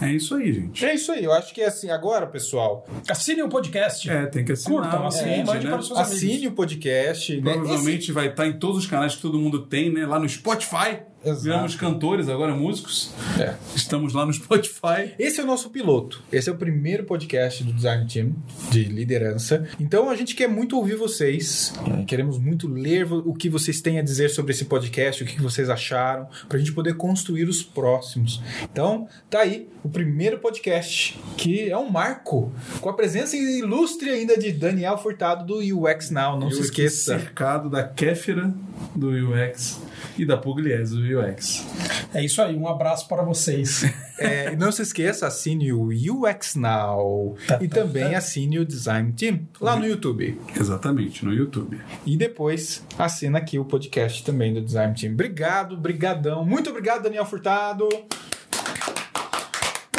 É 0.00 0.10
isso 0.10 0.34
aí, 0.34 0.52
gente. 0.52 0.84
É 0.84 0.94
isso 0.94 1.12
aí. 1.12 1.24
Eu 1.24 1.32
acho 1.32 1.52
que 1.52 1.60
é 1.60 1.66
assim. 1.66 1.90
Agora, 1.90 2.26
pessoal, 2.26 2.86
Assine 3.08 3.42
o 3.42 3.48
podcast. 3.48 4.08
É, 4.10 4.26
tem 4.26 4.44
que 4.44 4.52
assinar. 4.52 4.82
Curtam, 4.82 5.02
o 5.02 5.06
assinem, 5.06 5.34
feed, 5.36 5.46
mande 5.46 5.64
né? 5.64 5.70
para 5.70 5.80
os 5.80 5.86
seus 5.86 5.98
assine 5.98 6.32
amigos. 6.32 6.52
o 6.52 6.52
podcast. 6.52 7.40
né? 7.40 7.52
Provavelmente 7.52 8.12
vai 8.12 8.28
estar 8.28 8.46
em 8.46 8.58
todos 8.58 8.78
os 8.78 8.86
canais 8.86 9.14
que 9.16 9.22
todo 9.22 9.38
mundo 9.38 9.66
tem, 9.66 9.92
né? 9.92 10.06
Lá 10.06 10.18
no 10.18 10.28
Spotify. 10.28 11.00
Exato. 11.30 11.42
Viramos 11.44 11.76
cantores, 11.76 12.28
agora 12.28 12.54
músicos. 12.54 13.10
É. 13.38 13.54
Estamos 13.74 14.12
lá 14.12 14.24
no 14.26 14.32
Spotify. 14.32 15.12
Esse 15.18 15.40
é 15.40 15.44
o 15.44 15.46
nosso 15.46 15.70
piloto. 15.70 16.22
Esse 16.32 16.48
é 16.48 16.52
o 16.52 16.56
primeiro 16.56 17.04
podcast 17.04 17.62
do 17.64 17.72
Design 17.72 18.06
Team 18.06 18.32
de 18.70 18.84
liderança. 18.84 19.66
Então 19.78 20.10
a 20.10 20.16
gente 20.16 20.34
quer 20.34 20.48
muito 20.48 20.76
ouvir 20.76 20.96
vocês. 20.96 21.72
É, 22.00 22.04
Queremos 22.04 22.38
muito 22.38 22.66
ler 22.68 23.12
o 23.12 23.32
que 23.34 23.48
vocês 23.48 23.80
têm 23.80 23.98
a 23.98 24.02
dizer 24.02 24.30
sobre 24.30 24.52
esse 24.52 24.64
podcast, 24.64 25.22
o 25.22 25.26
que 25.26 25.40
vocês 25.40 25.68
acharam, 25.70 26.26
para 26.48 26.56
a 26.56 26.60
gente 26.60 26.72
poder 26.72 26.94
construir 26.94 27.48
os 27.48 27.62
próximos. 27.62 28.42
Então, 28.62 29.08
tá 29.30 29.40
aí 29.40 29.68
o 29.84 29.88
primeiro 29.88 30.38
podcast, 30.38 31.18
que 31.36 31.70
é 31.70 31.76
um 31.76 31.90
marco, 31.90 32.52
com 32.80 32.88
a 32.88 32.92
presença 32.92 33.36
ilustre 33.36 34.10
ainda 34.10 34.36
de 34.38 34.52
Daniel 34.52 34.98
Furtado 34.98 35.46
do 35.46 35.58
UX 35.58 36.10
Now. 36.10 36.38
Não 36.38 36.48
Eu 36.48 36.56
se 36.56 36.62
esqueça. 36.62 37.18
cercado 37.18 37.70
da 37.70 37.82
Kéfera 37.82 38.52
do 38.94 39.08
UX 39.10 39.80
e 40.16 40.24
da 40.24 40.36
Pugliese 40.36 40.96
do 40.96 41.20
UX. 41.20 41.66
É 42.14 42.24
isso 42.24 42.40
aí, 42.42 42.56
um 42.56 42.68
abraço 42.68 43.08
para 43.08 43.22
vocês. 43.22 43.84
É, 44.20 44.52
e 44.52 44.56
não 44.56 44.72
se 44.72 44.82
esqueça, 44.82 45.28
assine 45.28 45.72
o 45.72 45.90
UX 45.90 46.56
Now 46.56 47.36
Tá, 47.46 47.58
e 47.60 47.68
tá, 47.68 47.82
também 47.82 48.10
tá. 48.10 48.18
assine 48.18 48.58
o 48.58 48.64
Design 48.64 49.12
Team 49.12 49.46
lá 49.60 49.76
no 49.76 49.86
YouTube. 49.86 50.38
Exatamente, 50.58 51.24
no 51.24 51.32
YouTube. 51.32 51.80
E 52.04 52.16
depois 52.16 52.84
assina 52.98 53.38
aqui 53.38 53.58
o 53.58 53.64
podcast 53.64 54.24
também 54.24 54.52
do 54.52 54.60
Design 54.60 54.94
Team. 54.94 55.12
Obrigado, 55.12 55.76
brigadão. 55.76 56.44
Muito 56.44 56.70
obrigado, 56.70 57.02
Daniel 57.04 57.24
Furtado. 57.24 57.88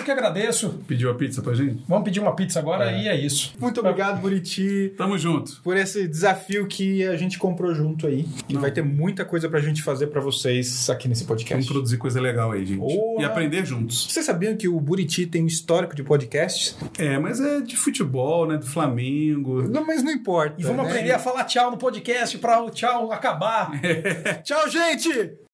Que 0.09 0.13
agradeço. 0.13 0.79
Pediu 0.87 1.11
a 1.11 1.13
pizza 1.13 1.39
pra 1.39 1.53
gente? 1.53 1.83
Vamos 1.87 2.03
pedir 2.03 2.19
uma 2.19 2.35
pizza 2.35 2.57
agora 2.57 2.91
e 2.91 3.07
é 3.07 3.15
isso. 3.15 3.53
Muito 3.59 3.79
obrigado, 3.79 4.19
Buriti, 4.19 4.91
Tamo 4.97 5.19
junto. 5.19 5.61
por 5.61 5.77
esse 5.77 6.07
desafio 6.07 6.65
que 6.65 7.05
a 7.05 7.15
gente 7.15 7.37
comprou 7.37 7.75
junto 7.75 8.07
aí. 8.07 8.27
E 8.49 8.57
vai 8.57 8.71
ter 8.71 8.81
muita 8.81 9.23
coisa 9.23 9.47
pra 9.47 9.59
gente 9.59 9.83
fazer 9.83 10.07
pra 10.07 10.19
vocês 10.19 10.89
aqui 10.89 11.07
nesse 11.07 11.25
Vamos 11.25 11.43
podcast. 11.43 11.71
produzir 11.71 11.97
coisa 11.97 12.19
legal 12.19 12.53
aí, 12.53 12.65
gente. 12.65 12.79
Boa. 12.79 13.21
E 13.21 13.23
aprender 13.23 13.63
juntos. 13.67 14.07
Vocês 14.09 14.25
sabiam 14.25 14.57
que 14.57 14.67
o 14.67 14.79
Buriti 14.79 15.27
tem 15.27 15.43
um 15.43 15.47
histórico 15.47 15.95
de 15.95 16.01
podcasts? 16.01 16.75
É, 16.97 17.19
mas 17.19 17.39
é 17.39 17.61
de 17.61 17.77
futebol, 17.77 18.47
né? 18.47 18.57
Do 18.57 18.65
Flamengo. 18.65 19.61
Não, 19.69 19.85
mas 19.85 20.01
não 20.01 20.11
importa. 20.11 20.55
E 20.57 20.63
vamos 20.63 20.85
né? 20.85 20.89
aprender 20.89 21.11
a 21.11 21.19
falar 21.19 21.43
tchau 21.43 21.69
no 21.69 21.77
podcast 21.77 22.35
para 22.39 22.63
o 22.63 22.71
tchau 22.71 23.11
acabar. 23.11 23.79
Tchau, 24.41 24.67
gente! 24.71 25.48